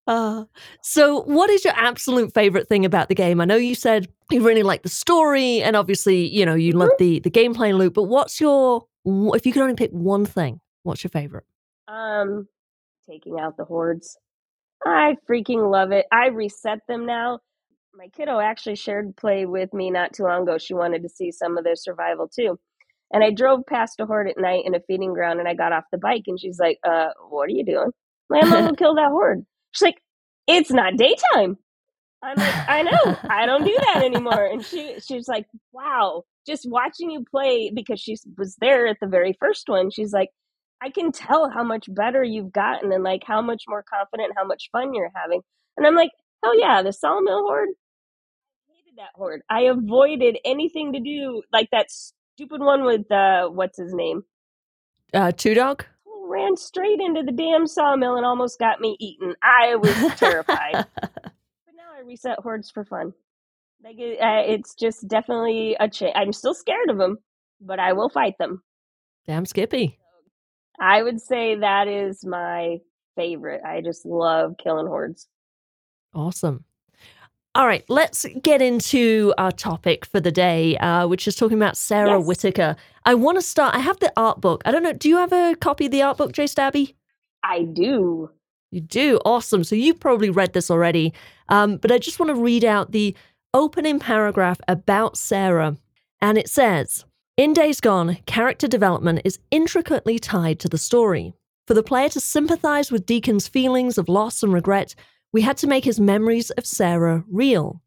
Uh, 0.07 0.45
so, 0.81 1.21
what 1.21 1.49
is 1.49 1.63
your 1.63 1.73
absolute 1.75 2.33
favorite 2.33 2.67
thing 2.67 2.85
about 2.85 3.07
the 3.07 3.15
game? 3.15 3.39
I 3.39 3.45
know 3.45 3.55
you 3.55 3.75
said 3.75 4.07
you 4.31 4.45
really 4.45 4.63
like 4.63 4.83
the 4.83 4.89
story, 4.89 5.61
and 5.61 5.75
obviously, 5.75 6.27
you 6.27 6.45
know, 6.45 6.55
you 6.55 6.73
love 6.73 6.89
the 6.97 7.19
the 7.19 7.31
gameplay 7.31 7.75
loop. 7.77 7.93
But 7.93 8.03
what's 8.03 8.41
your 8.41 8.85
if 9.05 9.45
you 9.45 9.53
could 9.53 9.61
only 9.61 9.75
pick 9.75 9.91
one 9.91 10.25
thing? 10.25 10.59
What's 10.83 11.03
your 11.03 11.11
favorite? 11.11 11.45
Um, 11.87 12.47
taking 13.09 13.39
out 13.39 13.57
the 13.57 13.65
hordes. 13.65 14.17
I 14.85 15.15
freaking 15.29 15.69
love 15.71 15.91
it. 15.91 16.05
I 16.11 16.27
reset 16.27 16.79
them 16.87 17.05
now. 17.05 17.39
My 17.93 18.07
kiddo 18.07 18.39
actually 18.39 18.75
shared 18.75 19.15
play 19.17 19.45
with 19.45 19.73
me 19.73 19.91
not 19.91 20.13
too 20.13 20.23
long 20.23 20.43
ago. 20.43 20.57
She 20.57 20.73
wanted 20.73 21.03
to 21.03 21.09
see 21.09 21.31
some 21.31 21.57
of 21.57 21.63
their 21.63 21.75
survival 21.75 22.27
too. 22.27 22.57
And 23.13 23.23
I 23.23 23.31
drove 23.31 23.65
past 23.67 23.99
a 23.99 24.05
horde 24.05 24.29
at 24.29 24.37
night 24.37 24.63
in 24.65 24.73
a 24.73 24.79
feeding 24.87 25.13
ground 25.13 25.39
and 25.39 25.47
I 25.47 25.53
got 25.53 25.73
off 25.73 25.83
the 25.91 25.97
bike 25.97 26.23
and 26.27 26.39
she's 26.39 26.57
like, 26.57 26.79
uh, 26.87 27.09
what 27.29 27.43
are 27.43 27.53
you 27.53 27.65
doing? 27.65 27.91
I'm 28.33 28.49
gonna 28.49 28.69
go 28.69 28.75
kill 28.75 28.95
that 28.95 29.09
horde. 29.09 29.45
She's 29.71 29.85
like, 29.85 30.01
it's 30.47 30.71
not 30.71 30.97
daytime. 30.97 31.57
I'm 32.23 32.37
like, 32.37 32.69
I 32.69 32.83
know, 32.83 33.17
I 33.29 33.45
don't 33.45 33.63
do 33.63 33.75
that 33.85 34.03
anymore. 34.03 34.45
And 34.45 34.63
she 34.63 34.99
she's 34.99 35.27
like, 35.27 35.47
wow, 35.71 36.23
just 36.45 36.69
watching 36.69 37.09
you 37.09 37.25
play 37.29 37.71
because 37.73 37.99
she 37.99 38.17
was 38.37 38.55
there 38.59 38.87
at 38.87 38.97
the 39.01 39.07
very 39.07 39.35
first 39.39 39.67
one. 39.67 39.89
She's 39.91 40.13
like, 40.13 40.29
I 40.81 40.89
can 40.89 41.11
tell 41.11 41.49
how 41.49 41.63
much 41.63 41.85
better 41.93 42.23
you've 42.23 42.51
gotten 42.51 42.91
and 42.91 43.03
like 43.03 43.23
how 43.25 43.41
much 43.41 43.63
more 43.67 43.83
confident, 43.83 44.33
how 44.35 44.45
much 44.45 44.69
fun 44.71 44.93
you're 44.93 45.11
having. 45.15 45.41
And 45.77 45.85
I'm 45.85 45.95
like, 45.95 46.11
hell 46.43 46.57
yeah, 46.59 46.81
the 46.81 46.93
Sawmill 46.93 47.43
Horde. 47.43 47.69
I 48.69 48.73
hated 48.75 48.97
that 48.97 49.11
horde. 49.15 49.41
I 49.49 49.61
avoided 49.61 50.37
anything 50.43 50.93
to 50.93 50.99
do 50.99 51.43
like 51.51 51.69
that 51.71 51.87
stupid 51.91 52.61
one 52.61 52.83
with 52.83 53.11
uh 53.11 53.47
what's 53.49 53.77
his 53.77 53.93
name? 53.93 54.23
Uh, 55.13 55.31
Two 55.31 55.53
Dog. 55.53 55.85
Ran 56.31 56.55
straight 56.55 57.01
into 57.01 57.23
the 57.23 57.31
damn 57.33 57.67
sawmill 57.67 58.15
and 58.15 58.25
almost 58.25 58.57
got 58.57 58.79
me 58.79 58.95
eaten. 58.99 59.35
I 59.43 59.75
was 59.75 59.93
terrified. 60.15 60.85
But 61.03 61.75
now 61.75 61.91
I 61.97 62.01
reset 62.05 62.39
hordes 62.39 62.71
for 62.71 62.85
fun. 62.85 63.13
Like 63.83 63.97
it, 63.99 64.19
uh, 64.21 64.43
it's 64.45 64.75
just 64.75 65.07
definitely 65.07 65.75
a 65.79 65.89
change. 65.89 66.13
I'm 66.15 66.31
still 66.31 66.53
scared 66.53 66.89
of 66.89 66.97
them, 66.97 67.17
but 67.59 67.79
I 67.79 67.93
will 67.93 68.09
fight 68.09 68.37
them. 68.37 68.63
Damn 69.27 69.45
Skippy. 69.45 69.97
I 70.79 71.03
would 71.03 71.19
say 71.21 71.55
that 71.55 71.87
is 71.87 72.25
my 72.25 72.77
favorite. 73.15 73.61
I 73.65 73.81
just 73.81 74.05
love 74.05 74.55
killing 74.61 74.87
hordes. 74.87 75.27
Awesome. 76.13 76.63
All 77.53 77.67
right, 77.67 77.83
let's 77.89 78.25
get 78.41 78.61
into 78.61 79.33
our 79.37 79.51
topic 79.51 80.05
for 80.05 80.21
the 80.21 80.31
day, 80.31 80.77
uh, 80.77 81.05
which 81.07 81.27
is 81.27 81.35
talking 81.35 81.57
about 81.57 81.75
Sarah 81.75 82.17
Yes. 82.17 82.25
Whitaker. 82.25 82.77
I 83.05 83.13
want 83.15 83.37
to 83.37 83.41
start. 83.41 83.75
I 83.75 83.79
have 83.79 83.99
the 83.99 84.13
art 84.15 84.39
book. 84.39 84.61
I 84.63 84.71
don't 84.71 84.83
know. 84.83 84.93
Do 84.93 85.09
you 85.09 85.17
have 85.17 85.33
a 85.33 85.55
copy 85.55 85.87
of 85.87 85.91
the 85.91 86.01
art 86.01 86.17
book, 86.17 86.31
Jay 86.31 86.45
Stabby? 86.45 86.95
I 87.43 87.63
do. 87.63 88.29
You 88.71 88.79
do. 88.79 89.19
Awesome. 89.25 89.65
So 89.65 89.75
you've 89.75 89.99
probably 89.99 90.29
read 90.29 90.53
this 90.53 90.71
already. 90.71 91.13
Um, 91.49 91.75
but 91.75 91.91
I 91.91 91.97
just 91.97 92.19
want 92.21 92.33
to 92.33 92.41
read 92.41 92.63
out 92.63 92.93
the 92.93 93.13
opening 93.53 93.99
paragraph 93.99 94.61
about 94.69 95.17
Sarah. 95.17 95.75
And 96.21 96.37
it 96.37 96.49
says 96.49 97.03
In 97.35 97.51
Days 97.51 97.81
Gone, 97.81 98.17
character 98.27 98.67
development 98.67 99.23
is 99.25 99.39
intricately 99.49 100.19
tied 100.19 100.59
to 100.61 100.69
the 100.69 100.77
story. 100.77 101.33
For 101.67 101.73
the 101.73 101.83
player 101.83 102.07
to 102.09 102.21
sympathize 102.21 102.91
with 102.93 103.05
Deacon's 103.05 103.49
feelings 103.49 103.97
of 103.97 104.07
loss 104.07 104.41
and 104.41 104.53
regret, 104.53 104.95
we 105.33 105.41
had 105.41 105.57
to 105.57 105.67
make 105.67 105.85
his 105.85 105.99
memories 105.99 106.49
of 106.51 106.65
Sarah 106.65 107.23
real. 107.29 107.81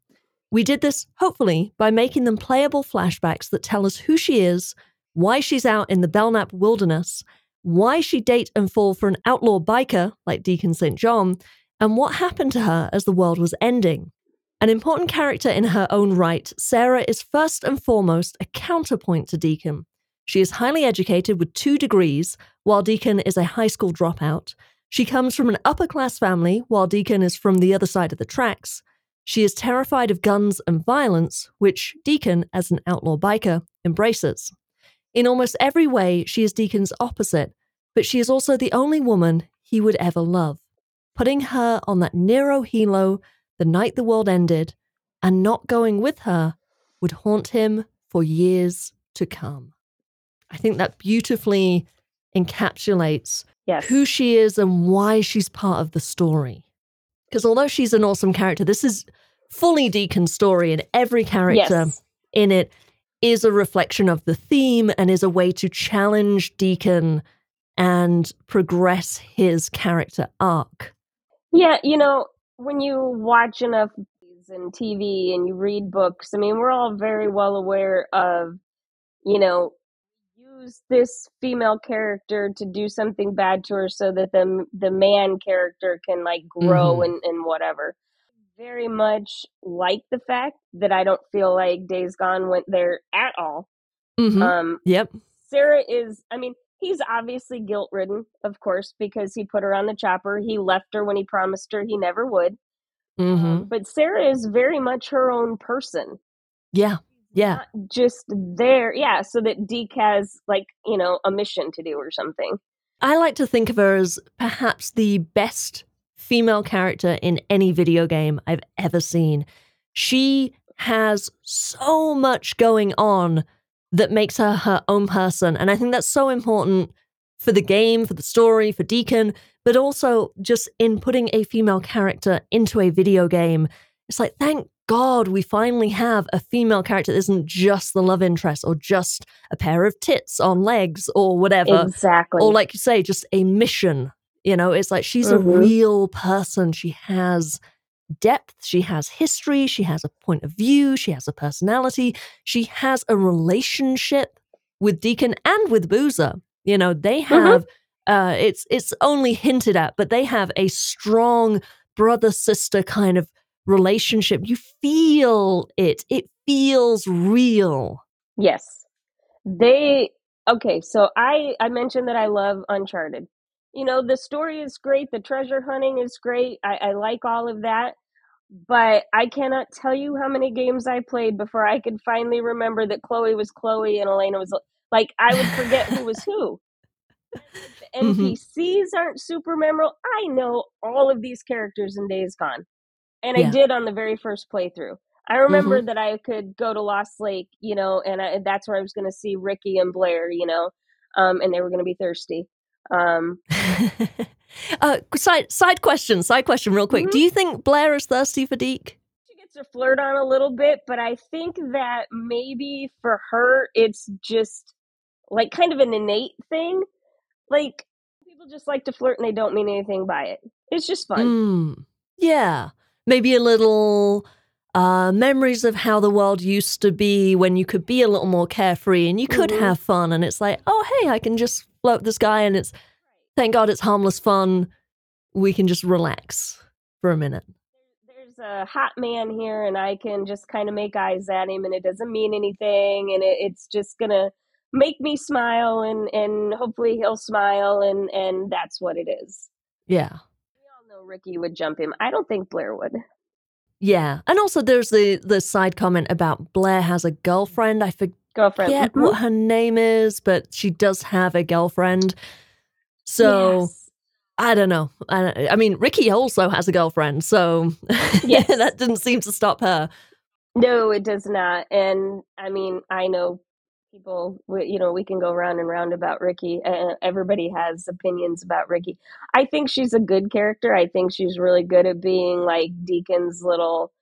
We 0.51 0.63
did 0.63 0.81
this, 0.81 1.05
hopefully, 1.17 1.73
by 1.77 1.91
making 1.91 2.23
them 2.23 2.37
playable 2.37 2.83
flashbacks 2.83 3.49
that 3.49 3.63
tell 3.63 3.85
us 3.85 3.97
who 3.97 4.17
she 4.17 4.41
is, 4.41 4.73
why 5.13 5.39
she's 5.39 5.65
out 5.65 5.89
in 5.89 6.01
the 6.01 6.07
Belknap 6.07 6.53
wilderness, 6.53 7.23
why 7.63 7.99
she 7.99 8.21
date 8.21 8.51
and 8.55 8.71
fall 8.71 8.93
for 8.93 9.09
an 9.09 9.17
outlaw 9.25 9.59
biker 9.59 10.13
like 10.25 10.43
Deacon 10.43 10.73
St. 10.73 10.97
John, 10.97 11.37
and 11.79 11.97
what 11.97 12.15
happened 12.15 12.51
to 12.53 12.61
her 12.61 12.89
as 12.93 13.05
the 13.05 13.11
world 13.11 13.37
was 13.37 13.55
ending. 13.59 14.11
An 14.61 14.69
important 14.69 15.09
character 15.09 15.49
in 15.49 15.65
her 15.65 15.87
own 15.89 16.13
right, 16.13 16.51
Sarah 16.57 17.03
is 17.07 17.21
first 17.21 17.63
and 17.63 17.83
foremost 17.83 18.37
a 18.39 18.45
counterpoint 18.45 19.27
to 19.29 19.37
Deacon. 19.37 19.85
She 20.25 20.41
is 20.41 20.51
highly 20.51 20.85
educated 20.85 21.39
with 21.39 21.53
two 21.53 21.77
degrees, 21.77 22.37
while 22.63 22.81
Deacon 22.81 23.19
is 23.19 23.37
a 23.37 23.43
high 23.43 23.67
school 23.67 23.91
dropout. 23.91 24.55
She 24.95 25.03
comes 25.03 25.35
from 25.35 25.49
an 25.49 25.57
upper 25.65 25.87
class 25.87 26.17
family, 26.17 26.63
while 26.69 26.87
Deacon 26.87 27.21
is 27.21 27.35
from 27.35 27.55
the 27.55 27.73
other 27.73 27.85
side 27.85 28.13
of 28.13 28.17
the 28.17 28.23
tracks. 28.23 28.81
She 29.25 29.43
is 29.43 29.53
terrified 29.53 30.09
of 30.09 30.21
guns 30.21 30.61
and 30.67 30.85
violence, 30.85 31.49
which 31.57 31.97
Deacon, 32.05 32.45
as 32.53 32.71
an 32.71 32.79
outlaw 32.87 33.17
biker, 33.17 33.63
embraces. 33.83 34.53
In 35.13 35.27
almost 35.27 35.57
every 35.59 35.85
way, 35.85 36.23
she 36.23 36.43
is 36.43 36.53
Deacon's 36.53 36.93
opposite, 37.01 37.53
but 37.93 38.05
she 38.05 38.19
is 38.19 38.29
also 38.29 38.55
the 38.55 38.71
only 38.71 39.01
woman 39.01 39.43
he 39.61 39.81
would 39.81 39.97
ever 39.97 40.21
love. 40.21 40.59
Putting 41.13 41.41
her 41.41 41.81
on 41.85 41.99
that 41.99 42.15
Nero 42.15 42.63
helo 42.63 43.19
the 43.59 43.65
night 43.65 43.97
the 43.97 44.03
world 44.05 44.29
ended 44.29 44.75
and 45.21 45.43
not 45.43 45.67
going 45.67 45.99
with 45.99 46.19
her 46.19 46.55
would 47.01 47.11
haunt 47.11 47.49
him 47.49 47.83
for 48.07 48.23
years 48.23 48.93
to 49.15 49.25
come. 49.25 49.73
I 50.49 50.55
think 50.55 50.77
that 50.77 50.99
beautifully 50.99 51.85
encapsulates 52.33 53.43
Yes. 53.65 53.85
who 53.85 54.05
she 54.05 54.37
is 54.37 54.57
and 54.57 54.87
why 54.87 55.21
she's 55.21 55.49
part 55.49 55.79
of 55.81 55.91
the 55.91 55.99
story. 55.99 56.63
Because 57.29 57.45
although 57.45 57.67
she's 57.67 57.93
an 57.93 58.03
awesome 58.03 58.31
character, 58.33 58.63
this 58.63 58.83
is 58.83 59.05
fully 59.49 59.89
Deacon's 59.89 60.33
story, 60.33 60.71
and 60.71 60.83
every 60.93 61.23
character 61.23 61.85
Yes. 61.85 62.01
in 62.33 62.51
it 62.51 62.71
is 63.21 63.43
a 63.43 63.51
reflection 63.51 64.07
of 64.09 64.23
the 64.25 64.35
theme 64.35 64.91
and 64.97 65.09
is 65.09 65.23
a 65.23 65.29
way 65.29 65.51
to 65.53 65.67
challenge 65.69 66.55
Deacon 66.57 67.23
and 67.77 68.31
progress 68.47 69.17
his 69.17 69.69
character 69.69 70.27
arc. 70.39 70.93
Yeah, 71.51 71.77
you 71.83 71.97
know, 71.97 72.27
when 72.57 72.79
you 72.81 72.99
watch 72.99 73.61
enough 73.61 73.89
movies 73.97 74.49
and 74.49 74.71
TV 74.71 75.33
and 75.33 75.47
you 75.47 75.55
read 75.55 75.89
books, 75.89 76.33
I 76.33 76.37
mean, 76.37 76.57
we're 76.57 76.71
all 76.71 76.93
very 76.95 77.27
well 77.27 77.55
aware 77.55 78.07
of, 78.13 78.57
you 79.25 79.39
know, 79.39 79.71
use 80.61 80.81
this 80.89 81.27
female 81.41 81.77
character 81.79 82.51
to 82.55 82.65
do 82.65 82.87
something 82.89 83.33
bad 83.35 83.63
to 83.65 83.73
her 83.75 83.89
so 83.89 84.11
that 84.11 84.31
the 84.31 84.65
the 84.77 84.91
man 84.91 85.39
character 85.39 85.99
can 86.07 86.23
like 86.23 86.47
grow 86.47 86.97
Mhm. 86.97 87.05
and 87.05 87.23
and 87.23 87.45
whatever. 87.45 87.95
Very 88.57 88.87
much 88.87 89.45
like 89.63 90.01
the 90.11 90.19
fact 90.19 90.57
that 90.73 90.91
I 90.91 91.03
don't 91.03 91.21
feel 91.31 91.53
like 91.53 91.87
Days 91.87 92.15
Gone 92.15 92.47
went 92.49 92.65
there 92.67 93.01
at 93.13 93.33
all. 93.37 93.67
Mhm. 94.19 94.41
Um, 94.41 94.79
yep. 94.85 95.11
Sarah 95.47 95.83
is, 95.87 96.23
I 96.31 96.37
mean, 96.37 96.55
he's 96.79 96.99
obviously 97.09 97.59
guilt 97.59 97.89
ridden, 97.91 98.25
of 98.43 98.59
course, 98.61 98.93
because 98.97 99.33
he 99.33 99.45
put 99.45 99.63
her 99.63 99.73
on 99.75 99.85
the 99.87 99.95
chopper. 99.95 100.37
He 100.39 100.57
left 100.57 100.93
her 100.93 101.03
when 101.03 101.17
he 101.17 101.25
promised 101.25 101.71
her 101.73 101.83
he 101.83 101.97
never 101.97 102.25
would. 102.25 102.57
Um, 103.17 103.65
but 103.65 103.87
Sarah 103.87 104.29
is 104.29 104.45
very 104.45 104.79
much 104.79 105.09
her 105.09 105.31
own 105.31 105.57
person. 105.57 106.19
yeah. 106.73 106.97
Yeah. 107.35 107.55
Not 107.55 107.67
just 107.91 108.25
there, 108.29 108.95
yeah, 108.95 109.21
so 109.21 109.41
that 109.41 109.67
Deke 109.67 109.93
has, 109.97 110.39
like, 110.47 110.65
you 110.85 110.97
know, 110.97 111.19
a 111.25 111.29
mission 111.29 111.69
to 111.73 111.83
do 111.83 111.95
or 111.97 112.09
something. 112.09 112.57
I 113.01 113.17
like 113.17 113.35
to 113.35 113.45
think 113.45 113.69
of 113.69 113.75
her 113.75 113.97
as 113.97 114.17
perhaps 114.39 114.91
the 114.91 115.19
best 115.19 115.83
female 116.15 116.63
character 116.63 117.19
in 117.21 117.41
any 117.49 117.71
video 117.73 118.07
game 118.07 118.39
I've 118.47 118.61
ever 118.77 119.01
seen. 119.01 119.45
She 119.93 120.55
has 120.77 121.29
so 121.43 122.15
much 122.15 122.57
going 122.57 122.93
on 122.97 123.43
that 123.91 124.11
makes 124.11 124.37
her 124.37 124.53
her 124.53 124.81
own 124.87 125.07
person. 125.07 125.55
And 125.55 125.69
I 125.69 125.75
think 125.75 125.91
that's 125.91 126.07
so 126.07 126.29
important 126.29 126.91
for 127.37 127.51
the 127.51 127.61
game, 127.61 128.05
for 128.05 128.13
the 128.13 128.23
story, 128.23 128.71
for 128.71 128.83
Deacon, 128.83 129.33
but 129.65 129.75
also 129.75 130.31
just 130.41 130.69
in 130.79 130.99
putting 130.99 131.29
a 131.33 131.43
female 131.43 131.81
character 131.81 132.39
into 132.49 132.79
a 132.79 132.89
video 132.89 133.27
game. 133.27 133.67
It's 134.07 134.19
like, 134.19 134.35
thank 134.39 134.69
God 134.87 135.27
we 135.27 135.41
finally 135.41 135.89
have 135.89 136.27
a 136.33 136.39
female 136.39 136.83
character 136.83 137.11
that 137.11 137.17
isn't 137.17 137.45
just 137.47 137.93
the 137.93 138.03
love 138.03 138.21
interest 138.21 138.63
or 138.65 138.75
just 138.75 139.25
a 139.51 139.57
pair 139.57 139.85
of 139.85 139.99
tits 139.99 140.39
on 140.39 140.63
legs 140.63 141.09
or 141.15 141.37
whatever. 141.37 141.83
Exactly. 141.87 142.41
or 142.41 142.51
like 142.53 142.73
you 142.73 142.79
say 142.79 143.01
just 143.01 143.25
a 143.31 143.43
mission 143.43 144.11
you 144.43 144.55
know? 144.55 144.73
It's 144.73 144.91
like 144.91 145.03
she's 145.03 145.31
a 145.31 145.37
Mhm. 145.39 145.57
real 145.59 146.07
person. 146.09 146.71
She 146.71 146.89
has 146.89 147.59
depth. 148.19 148.53
She 148.63 148.81
has 148.81 149.07
history. 149.09 149.65
She 149.65 149.81
has 149.81 150.03
a 150.03 150.09
point 150.23 150.43
of 150.43 150.51
view. 150.51 150.95
She 150.95 151.11
has 151.13 151.27
a 151.27 151.33
personality. 151.33 152.15
She 152.43 152.65
has 152.65 153.03
a 153.09 153.17
relationship 153.17 154.39
with 154.79 154.99
deacon 154.99 155.33
and 155.45 155.71
with 155.71 155.89
boozer. 155.89 156.33
You 156.63 156.77
know 156.77 156.93
they 156.93 157.21
have 157.21 157.65
uh 158.05 158.35
it's 158.37 158.67
it's 158.69 158.93
only 159.01 159.33
hinted 159.33 159.75
at 159.75 159.95
but 159.97 160.11
they 160.11 160.25
have 160.25 160.51
a 160.55 160.67
strong 160.67 161.59
brother 161.95 162.31
sister 162.31 162.83
kind 162.83 163.17
of 163.17 163.27
relationship 163.65 164.41
you 164.43 164.55
feel 164.81 165.67
it 165.77 166.05
it 166.09 166.29
feels 166.45 167.07
real 167.07 167.99
Yes. 168.37 168.85
They 169.45 170.11
okay, 170.49 170.81
so 170.81 171.09
I 171.15 171.55
I 171.59 171.69
mentioned 171.69 172.07
that 172.07 172.15
I 172.15 172.27
love 172.27 172.63
Uncharted. 172.69 173.27
You 173.73 173.85
know, 173.85 174.05
the 174.05 174.17
story 174.17 174.61
is 174.61 174.77
great, 174.77 175.09
the 175.11 175.19
treasure 175.19 175.61
hunting 175.61 175.99
is 175.99 176.17
great. 176.21 176.59
I, 176.63 176.77
I 176.81 176.91
like 176.93 177.25
all 177.25 177.47
of 177.49 177.61
that. 177.61 177.95
But 178.67 179.05
I 179.13 179.25
cannot 179.27 179.67
tell 179.73 179.93
you 179.93 180.15
how 180.15 180.27
many 180.29 180.51
games 180.51 180.87
I 180.87 181.01
played 181.01 181.37
before 181.37 181.65
I 181.67 181.79
could 181.79 181.99
finally 182.05 182.41
remember 182.41 182.85
that 182.87 183.01
Chloe 183.01 183.35
was 183.35 183.51
Chloe 183.51 183.99
and 183.99 184.09
Elena 184.09 184.39
was 184.39 184.53
like 184.91 185.13
I 185.19 185.33
would 185.35 185.47
forget 185.49 185.87
who 185.87 186.05
was 186.05 186.23
who. 186.23 186.59
Mm-hmm. 188.01 188.23
The. 188.23 188.33
NPCs 188.35 188.87
aren't 188.97 189.21
super 189.21 189.55
memorable. 189.55 189.93
I 190.19 190.27
know 190.27 190.65
all 190.83 191.09
of 191.09 191.21
these 191.21 191.43
characters 191.43 191.95
in 191.97 192.09
Days 192.09 192.35
Gone. 192.35 192.65
And 193.25 193.37
I 193.37 193.49
did 193.49 193.71
on 193.71 193.85
the 193.85 193.91
very 193.91 194.15
first 194.15 194.49
playthrough. 194.51 194.97
I 195.27 195.37
remember 195.37 195.81
that 195.81 195.97
I 195.97 196.17
could 196.19 196.55
go 196.55 196.71
to 196.73 196.81
Lost 196.81 197.19
Lake, 197.19 197.49
you 197.59 197.73
know, 197.73 197.99
and 198.05 198.21
I, 198.21 198.39
that's 198.45 198.67
where 198.67 198.77
I 198.77 198.81
was 198.81 198.93
going 198.93 199.05
to 199.05 199.11
see 199.11 199.35
Ricky 199.35 199.79
and 199.79 199.91
Blair, 199.91 200.29
you 200.29 200.45
know, 200.45 200.69
um, 201.17 201.41
and 201.41 201.51
they 201.51 201.61
were 201.61 201.69
going 201.69 201.79
to 201.79 201.83
be 201.85 201.95
thirsty. 201.99 202.47
Um, 202.91 203.39
uh, 204.81 204.99
side 205.15 205.51
side 205.51 205.81
question, 205.81 206.21
side 206.21 206.45
question, 206.45 206.73
real 206.73 206.87
quick. 206.87 207.07
Mhm. 207.07 207.11
Do 207.11 207.19
you 207.19 207.31
think 207.31 207.63
Blair 207.63 207.95
is 207.95 208.05
thirsty 208.05 208.45
for 208.45 208.55
Deke? 208.55 208.99
she 209.27 209.35
gets 209.35 209.55
her 209.57 209.63
flirt 209.73 209.99
on 209.99 210.15
a 210.15 210.23
little 210.23 210.51
bit, 210.51 210.81
but 210.85 210.99
I 210.99 211.15
think 211.15 211.55
that 211.71 212.05
maybe 212.11 212.93
for 213.01 213.19
her, 213.31 213.69
it's 213.73 214.05
just 214.21 214.75
like 215.31 215.49
kind 215.49 215.73
of 215.73 215.79
an 215.79 215.93
innate 215.93 216.33
thing. 216.49 216.83
Like 217.49 217.83
people 218.27 218.47
just 218.47 218.67
like 218.67 218.85
to 218.85 218.91
flirt 218.91 219.17
and 219.17 219.27
they 219.27 219.31
don't 219.31 219.55
mean 219.55 219.69
anything 219.69 220.05
by 220.05 220.25
it. 220.25 220.39
It's 220.69 220.85
just 220.85 221.07
fun. 221.07 221.25
Mm, 221.25 221.85
yeah, 222.19 222.69
maybe 223.05 223.35
a 223.35 223.39
little 223.39 224.25
uh, 224.73 225.11
memories 225.11 225.63
of 225.63 225.73
how 225.75 225.99
the 226.01 226.09
world 226.09 226.41
used 226.41 226.81
to 226.81 226.91
be 226.91 227.33
when 227.35 227.55
you 227.55 227.65
could 227.65 227.85
be 227.85 228.01
a 228.01 228.07
little 228.09 228.27
more 228.27 228.45
carefree 228.45 229.07
and 229.09 229.21
you 229.21 229.27
could 229.27 229.49
Mhm. 229.49 229.59
have 229.59 229.79
fun. 229.79 230.11
And 230.11 230.23
it's 230.25 230.41
like, 230.41 230.59
oh 230.67 230.85
hey, 231.01 231.07
I 231.09 231.17
can 231.19 231.37
just 231.37 231.65
float 231.81 232.03
this 232.03 232.17
guy, 232.17 232.41
and 232.41 232.57
it's 232.57 232.73
thank 233.37 233.53
God 233.53 233.69
it's 233.69 233.79
harmless 233.81 234.19
fun. 234.19 234.67
We 235.33 235.53
can 235.53 235.67
just 235.67 235.83
relax 235.83 236.61
for 237.01 237.11
a 237.11 237.17
minute. 237.17 237.43
there's 238.07 238.37
a 238.39 238.65
hot 238.65 238.91
man 238.97 239.29
here 239.29 239.63
and 239.63 239.77
I 239.77 239.95
can 239.97 240.25
just 240.25 240.47
kind 240.47 240.67
of 240.67 240.73
make 240.75 240.95
eyes 240.95 241.29
at 241.29 241.47
him 241.47 241.63
and 241.63 241.73
it 241.75 241.83
doesn't 241.83 242.11
mean 242.11 242.33
anything 242.33 243.13
and 243.13 243.21
it, 243.23 243.37
it's 243.39 243.67
just 243.67 243.97
gonna 243.99 244.29
make 244.73 244.99
me 244.99 245.15
smile 245.15 245.81
and 245.81 246.09
and 246.13 246.53
hopefully 246.53 246.97
he'll 246.97 247.15
smile 247.17 247.81
and 247.81 248.09
and 248.11 248.51
that's 248.51 248.81
what 248.81 248.97
it 248.97 249.07
is. 249.23 249.49
Yeah. 249.87 250.17
We 251.05 251.13
all 251.13 251.17
know 251.19 251.21
Ricky 251.23 251.37
would 251.37 251.55
jump 251.55 251.79
him. 251.79 251.93
I 251.99 252.11
don't 252.11 252.27
think 252.27 252.49
Blair 252.49 252.75
would. 252.75 252.93
Yeah, 253.79 254.21
and 254.27 254.39
also 254.39 254.61
there's 254.61 254.89
the 254.89 255.17
the 255.17 255.41
side 255.41 255.75
comment 255.75 256.07
about 256.09 256.53
Blair 256.53 256.81
has 256.81 257.05
a 257.05 257.11
girlfriend. 257.11 257.83
I 257.83 257.91
forget 257.91 258.15
Girlfriend. 258.35 258.71
Mhm. 258.73 259.01
what 259.01 259.17
her 259.19 259.29
name 259.29 259.77
is, 259.77 260.19
but 260.19 260.53
she 260.53 260.69
does 260.69 261.03
have 261.03 261.35
a 261.35 261.43
girlfriend. 261.43 262.15
So 263.05 263.61
Yes. 263.61 263.89
I 264.37 264.53
don't 264.55 264.67
know. 264.69 264.89
I, 265.07 265.47
I 265.49 265.55
mean, 265.55 265.75
Ricky 265.77 266.09
also 266.11 266.49
has 266.49 266.67
a 266.67 266.71
girlfriend, 266.73 267.23
so 267.23 267.71
Yes. 268.23 268.47
that 268.47 268.77
didn't 268.77 268.97
seem 268.97 269.21
to 269.21 269.31
stop 269.31 269.61
her. 269.61 269.89
No, 270.55 270.91
it 270.91 271.03
does 271.03 271.25
not. 271.25 271.67
And 271.71 272.23
I 272.37 272.49
mean, 272.49 272.81
I 272.89 273.07
know 273.07 273.39
people, 273.95 274.37
we- 274.47 274.65
you 274.65 274.77
know, 274.77 274.91
we 274.91 275.05
can 275.05 275.19
go 275.19 275.33
round 275.33 275.57
and 275.59 275.67
round 275.69 275.93
about 275.93 276.19
Ricky. 276.19 276.61
Uh, 276.65 276.95
everybody 277.01 277.49
has 277.55 277.87
opinions 277.87 278.43
about 278.43 278.67
Ricky. 278.69 278.97
I 279.33 279.45
think 279.45 279.69
she's 279.69 279.93
a 279.93 279.99
good 279.99 280.31
character. 280.31 280.73
I 280.75 280.87
think 280.87 281.13
she's 281.13 281.39
really 281.39 281.63
good 281.63 281.85
at 281.85 282.01
being 282.01 282.39
like 282.41 282.71
Deacon's 282.83 283.41
little 283.41 283.93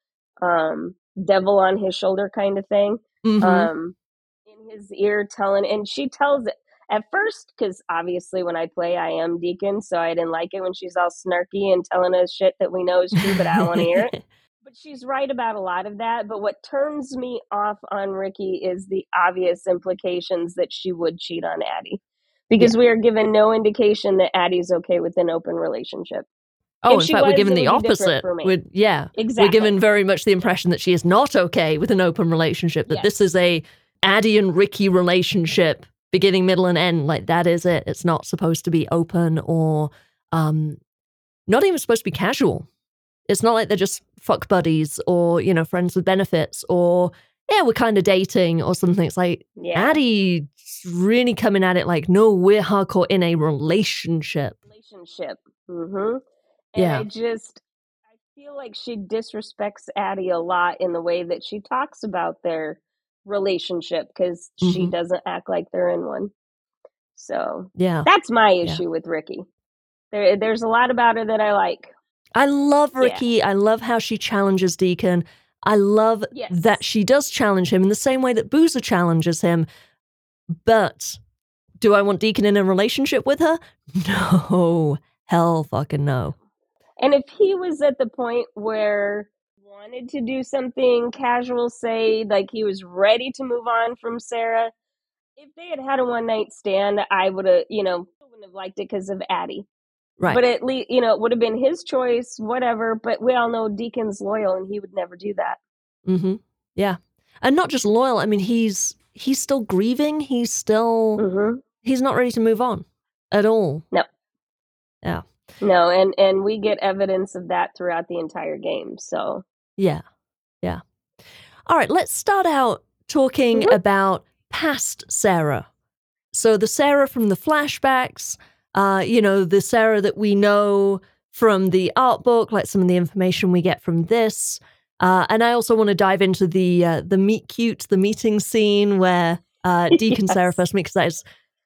um, 0.42 0.96
devil 1.24 1.60
on 1.60 1.78
his 1.78 1.94
shoulder 1.96 2.30
kind 2.34 2.58
of 2.58 2.66
thing. 2.68 2.98
Mhm. 3.24 3.44
Um, 3.44 3.96
in 4.48 4.70
his 4.72 4.92
ear, 4.92 5.28
telling, 5.30 5.66
and 5.66 5.88
she 5.88 6.10
tells 6.10 6.48
it 6.48 6.56
at 6.90 7.04
first, 7.12 7.54
because 7.56 7.82
obviously 7.90 8.42
when 8.44 8.56
I 8.56 8.66
play, 8.66 8.98
I 8.98 9.10
am 9.10 9.40
Deacon, 9.40 9.82
so 9.82 10.00
I 10.00 10.16
didn't 10.16 10.32
like 10.32 10.50
it 10.54 10.62
when 10.62 10.74
she's 10.74 10.96
all 10.98 11.10
snarky 11.10 11.72
and 11.72 11.86
telling 11.86 12.16
us 12.16 12.34
shit 12.34 12.56
that 12.60 12.72
we 12.72 12.84
know 12.84 13.02
is 13.04 13.12
true, 13.12 13.38
but 13.38 13.46
I 13.48 13.58
don't 13.58 13.68
want 13.68 13.80
to 13.80 13.86
hear 13.86 14.10
it. 14.12 14.24
But 14.64 14.78
she's 14.78 15.04
right 15.06 15.30
about 15.30 15.56
a 15.56 15.60
lot 15.60 15.86
of 15.86 15.98
that. 15.98 16.28
But 16.28 16.42
what 16.42 16.64
turns 16.64 17.18
me 17.18 17.42
off 17.52 17.80
on 17.92 18.12
Ricky 18.12 18.62
is 18.64 18.88
the 18.88 19.06
obvious 19.16 19.68
implications 19.68 20.56
that 20.56 20.72
she 20.72 20.92
would 20.92 21.20
cheat 21.20 21.44
on 21.44 21.60
Addie. 21.62 22.02
Because 22.50 22.74
yeah. 22.74 22.80
we 22.80 22.88
are 22.88 22.96
given 22.96 23.32
no 23.32 23.52
indication 23.52 24.18
that 24.18 24.36
Addie's 24.36 24.72
okay 24.72 25.00
with 25.00 25.18
an 25.18 25.30
open 25.30 25.56
relationship. 25.56 26.26
Oh, 26.84 27.00
if 27.00 27.10
in 27.10 27.16
fact, 27.16 27.26
was, 27.26 27.32
we're 27.32 27.38
given 27.38 27.54
the 27.56 27.68
opposite. 27.68 28.24
We're, 28.24 28.62
yeah, 28.72 29.08
exactly. 29.16 29.48
We're 29.48 29.52
given 29.52 29.80
very 29.80 30.04
much 30.04 30.26
the 30.26 30.34
impression 30.34 30.70
that 30.72 30.82
she 30.82 30.94
is 30.94 31.04
not 31.04 31.36
okay 31.36 31.78
with 31.78 31.92
an 31.92 32.02
open 32.02 32.30
relationship. 32.30 32.90
That 32.90 32.96
yes. 32.96 33.04
this 33.04 33.22
is 33.22 33.36
a 33.36 33.64
Addie 34.04 34.38
and 34.38 34.56
Ricky 34.56 34.90
relationship, 34.90 35.86
beginning, 36.12 36.46
middle, 36.46 36.66
and 36.66 36.78
end. 36.78 37.08
Like 37.08 37.28
that 37.28 37.48
is 37.48 37.66
it. 37.66 37.86
It's 37.88 38.04
not 38.04 38.26
supposed 38.26 38.66
to 38.66 38.72
be 38.72 38.88
open 38.92 39.40
or 39.40 39.92
um, 40.32 40.78
not 41.48 41.66
even 41.66 41.80
supposed 41.80 42.02
to 42.02 42.06
be 42.06 42.12
casual. 42.12 42.68
It's 43.30 43.44
not 43.44 43.54
like 43.54 43.68
they're 43.68 43.78
just 43.78 44.02
fuck 44.20 44.48
buddies 44.48 45.00
or 45.08 45.42
you 45.42 45.54
know 45.54 45.66
friends 45.66 45.96
with 45.96 46.06
benefits 46.06 46.64
or 46.70 47.12
yeah 47.52 47.62
we're 47.62 47.74
kind 47.74 47.98
of 47.98 48.04
dating 48.04 48.62
or 48.62 48.76
something. 48.76 49.06
It's 49.06 49.18
like 49.18 49.46
yeah. 49.56 49.90
Addie's 49.90 50.44
really 50.94 51.34
coming 51.34 51.64
at 51.64 51.78
it 51.78 51.88
like 51.88 52.10
no 52.10 52.34
we're 52.34 52.62
hardcore 52.62 53.06
in 53.10 53.24
a 53.24 53.36
relationship. 53.36 54.58
Relationship. 54.66 55.38
Mm-hmm. 55.70 56.18
And 56.76 56.84
yeah. 56.84 57.00
I 57.00 57.04
just 57.04 57.62
I 58.06 58.16
feel 58.36 58.56
like 58.56 58.76
she 58.76 58.98
disrespects 58.98 59.90
Addie 59.96 60.30
a 60.30 60.40
lot 60.40 60.82
in 60.82 60.94
the 60.94 61.02
way 61.02 61.24
that 61.24 61.44
she 61.44 61.62
talks 61.62 62.04
about 62.04 62.44
their 62.44 62.80
relationship 63.26 64.08
because 64.08 64.52
mm-hmm. 64.62 64.74
she 64.74 64.88
doesn't 64.88 65.22
act 65.26 65.50
like 65.50 65.68
they're 65.72 65.90
in 65.90 66.06
one. 66.06 66.30
So 67.16 67.72
yeah, 67.76 68.04
that's 68.06 68.30
my 68.30 68.52
issue 68.52 68.84
yeah. 68.84 68.90
with 68.90 69.08
Ricky. 69.08 69.40
There, 70.12 70.38
there's 70.38 70.62
a 70.62 70.68
lot 70.68 70.92
about 70.92 71.18
her 71.18 71.26
that 71.26 71.42
I 71.42 71.54
like. 71.54 71.93
I 72.36 72.46
love 72.46 72.94
Ricky. 72.96 73.38
Yeah. 73.38 73.50
I 73.50 73.54
love 73.54 73.82
how 73.82 74.00
she 74.00 74.18
challenges 74.18 74.76
Deacon. 74.76 75.24
I 75.64 75.76
love 75.76 76.26
yes. 76.32 76.52
that 76.52 76.84
she 76.84 77.04
does 77.04 77.30
challenge 77.30 77.72
him 77.72 77.84
in 77.84 77.90
the 77.90 77.96
same 77.96 78.22
way 78.22 78.34
that 78.34 78.50
Boozer 78.50 78.80
challenges 78.80 79.42
him. 79.42 79.66
But 80.66 81.18
do 81.80 81.94
I 81.94 82.02
want 82.02 82.20
Deacon 82.20 82.46
in 82.46 82.58
a 82.58 82.64
relationship 82.64 83.26
with 83.26 83.40
her? 83.40 83.60
No. 84.08 84.98
Hell 85.26 85.64
fucking 85.64 86.04
no. 86.04 86.36
And 87.00 87.14
if 87.14 87.24
he 87.38 87.56
was 87.56 87.82
at 87.82 87.98
the 87.98 88.08
point 88.08 88.48
where 88.54 89.30
wanted 89.84 90.08
to 90.10 90.22
do 90.22 90.44
something 90.44 91.12
casual, 91.12 91.70
say 91.70 92.26
like 92.30 92.50
he 92.52 92.64
was 92.64 92.84
ready 92.84 93.32
to 93.36 93.44
move 93.44 93.68
on 93.68 93.96
from 93.96 94.20
Sarah, 94.20 94.72
if 95.36 95.50
they 95.56 95.68
had 95.68 95.80
had 95.80 96.00
a 96.00 96.06
one 96.06 96.26
night 96.26 96.54
stand, 96.54 97.00
I 97.10 97.30
would 97.30 97.46
have, 97.46 97.64
you 97.70 97.84
know, 97.84 98.08
wouldn't 98.22 98.44
have 98.44 98.54
liked 98.54 98.80
it 98.80 98.90
because 98.90 99.10
of 99.10 99.22
Addie. 99.30 99.66
Right. 100.20 100.36
But 100.36 100.44
at 100.44 100.64
least, 100.64 100.90
you 100.90 101.02
know, 101.02 101.14
it 101.14 101.20
would 101.20 101.32
have 101.32 101.40
been 101.40 101.58
his 101.58 101.84
choice, 101.84 102.36
whatever. 102.38 102.96
But 102.96 103.22
we 103.22 103.34
all 103.34 103.50
know 103.50 103.68
Deacon's 103.68 104.22
loyal 104.22 104.56
and 104.56 104.68
he 104.68 104.80
would 104.80 104.94
never 104.94 105.16
do 105.16 105.34
that. 105.36 105.58
Mm-hmm. 106.08 106.36
Yeah. 106.76 106.98
And 107.42 107.56
not 107.56 107.70
just 107.70 107.86
loyal. 107.86 108.20
I 108.20 108.26
mean, 108.26 108.40
he's 108.40 108.96
he's 109.14 109.42
still 109.42 109.62
grieving. 109.62 110.20
He's 110.20 110.54
still 110.54 111.18
mm-hmm. 111.20 111.60
he's 111.82 112.02
not 112.02 112.16
ready 112.16 112.32
to 112.32 112.40
move 112.40 112.62
on 112.62 112.86
at 113.32 113.46
all. 113.46 113.84
No. 113.92 114.04
Yeah. 115.02 115.24
No, 115.62 115.90
and 115.90 116.14
and 116.18 116.44
we 116.44 116.58
get 116.58 116.78
evidence 116.82 117.36
of 117.36 117.50
that 117.50 117.72
throughout 117.76 118.08
the 118.08 118.18
entire 118.18 118.58
game. 118.58 118.98
So 118.98 119.44
yeah, 119.78 120.02
yeah. 120.62 120.82
All 121.68 121.78
right, 121.78 121.90
let's 121.90 122.14
start 122.14 122.46
out 122.46 122.84
talking 123.08 123.62
mm-hmm. 123.62 123.74
about 123.74 124.26
past 124.50 125.04
Sarah. 125.10 125.68
So 126.32 126.58
the 126.58 126.68
Sarah 126.68 127.08
from 127.08 127.30
the 127.30 127.38
flashbacks, 127.38 128.38
uh, 128.76 129.04
you 129.06 129.22
know, 129.22 129.44
the 129.44 129.62
Sarah 129.62 130.02
that 130.02 130.18
we 130.18 130.36
know 130.36 131.02
from 131.32 131.70
the 131.70 131.92
art 131.96 132.24
book, 132.24 132.52
like 132.52 132.68
some 132.68 132.82
of 132.82 132.88
the 132.88 132.96
information 132.96 133.52
we 133.52 133.62
get 133.62 133.82
from 133.82 134.04
this. 134.04 134.60
Uh, 135.00 135.26
and 135.30 135.44
I 135.44 135.52
also 135.52 135.76
want 135.76 135.88
to 135.90 135.96
dive 135.96 136.22
into 136.22 136.48
the 136.48 136.86
uh, 136.86 137.02
the 137.06 137.18
meet 137.18 137.48
cute, 137.48 137.86
the 137.90 137.98
meeting 137.98 138.40
scene 138.40 139.00
where 139.00 139.40
uh, 139.64 139.90
Deacon 139.98 140.26
yes. 140.28 140.34
Sarah 140.34 140.54
first 140.54 140.74
meets. 140.74 140.94
That 140.94 141.08
is 141.08 141.24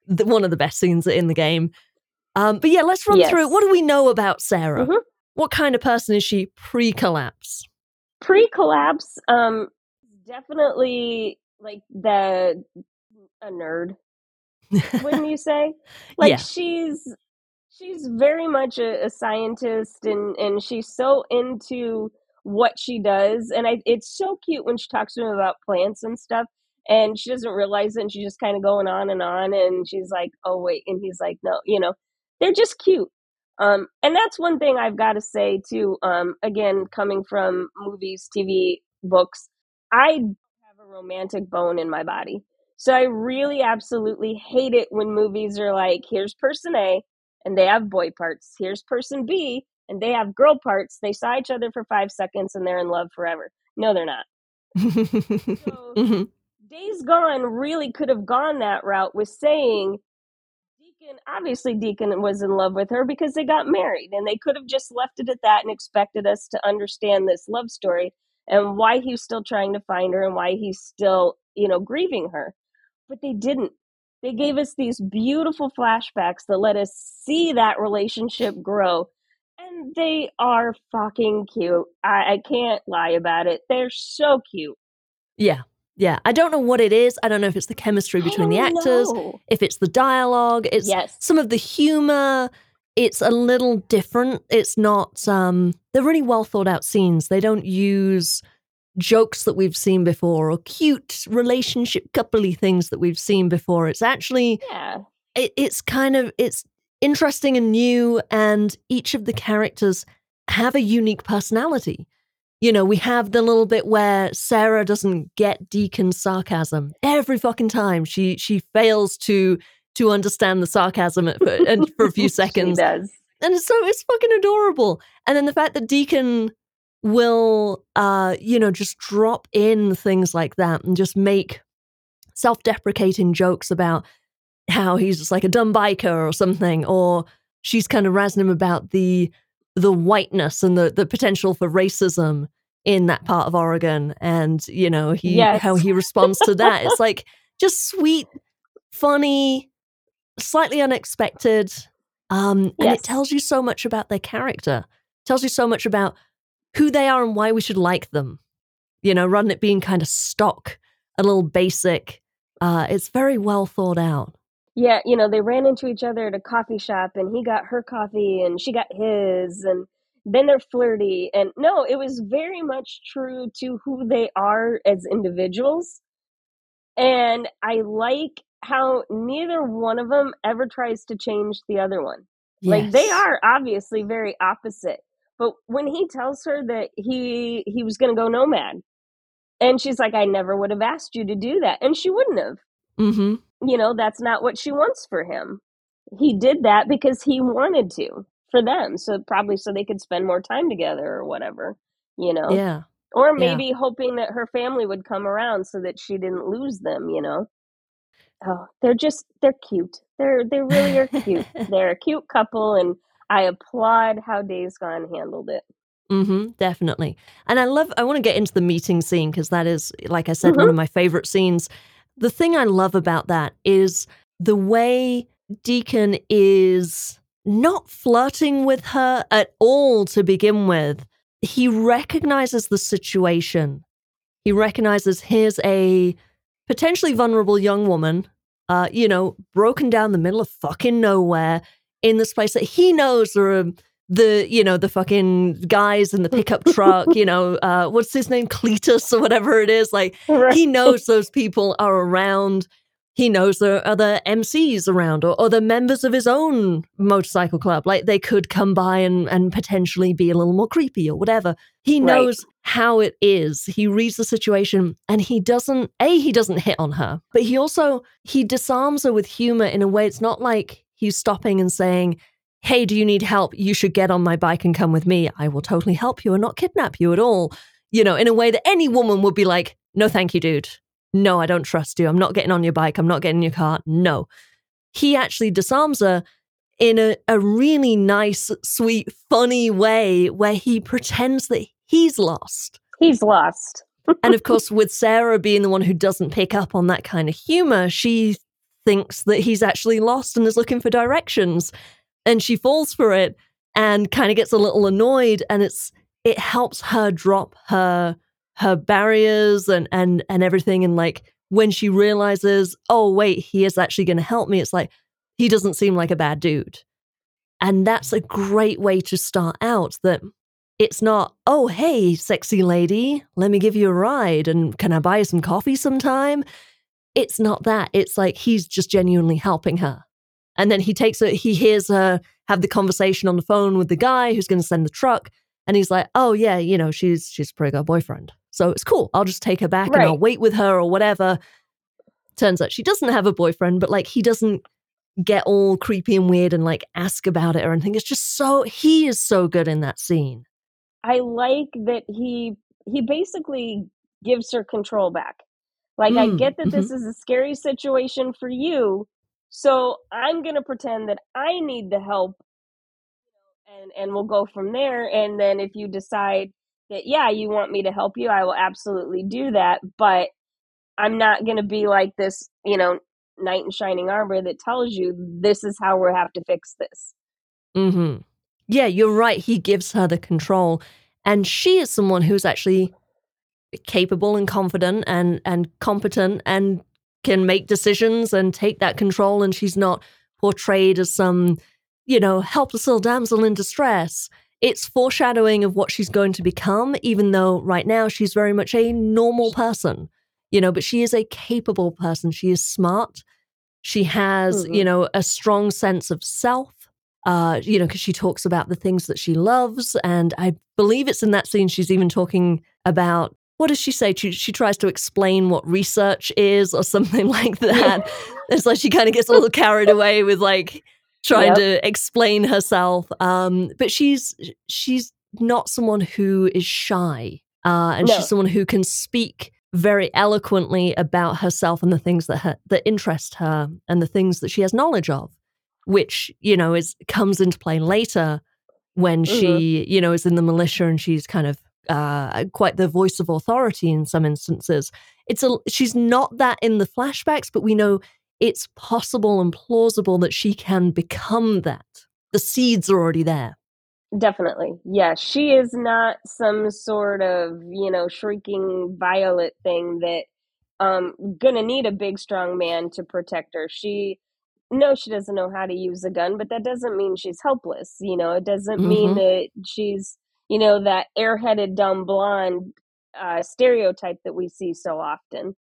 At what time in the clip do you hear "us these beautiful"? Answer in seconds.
74.57-75.71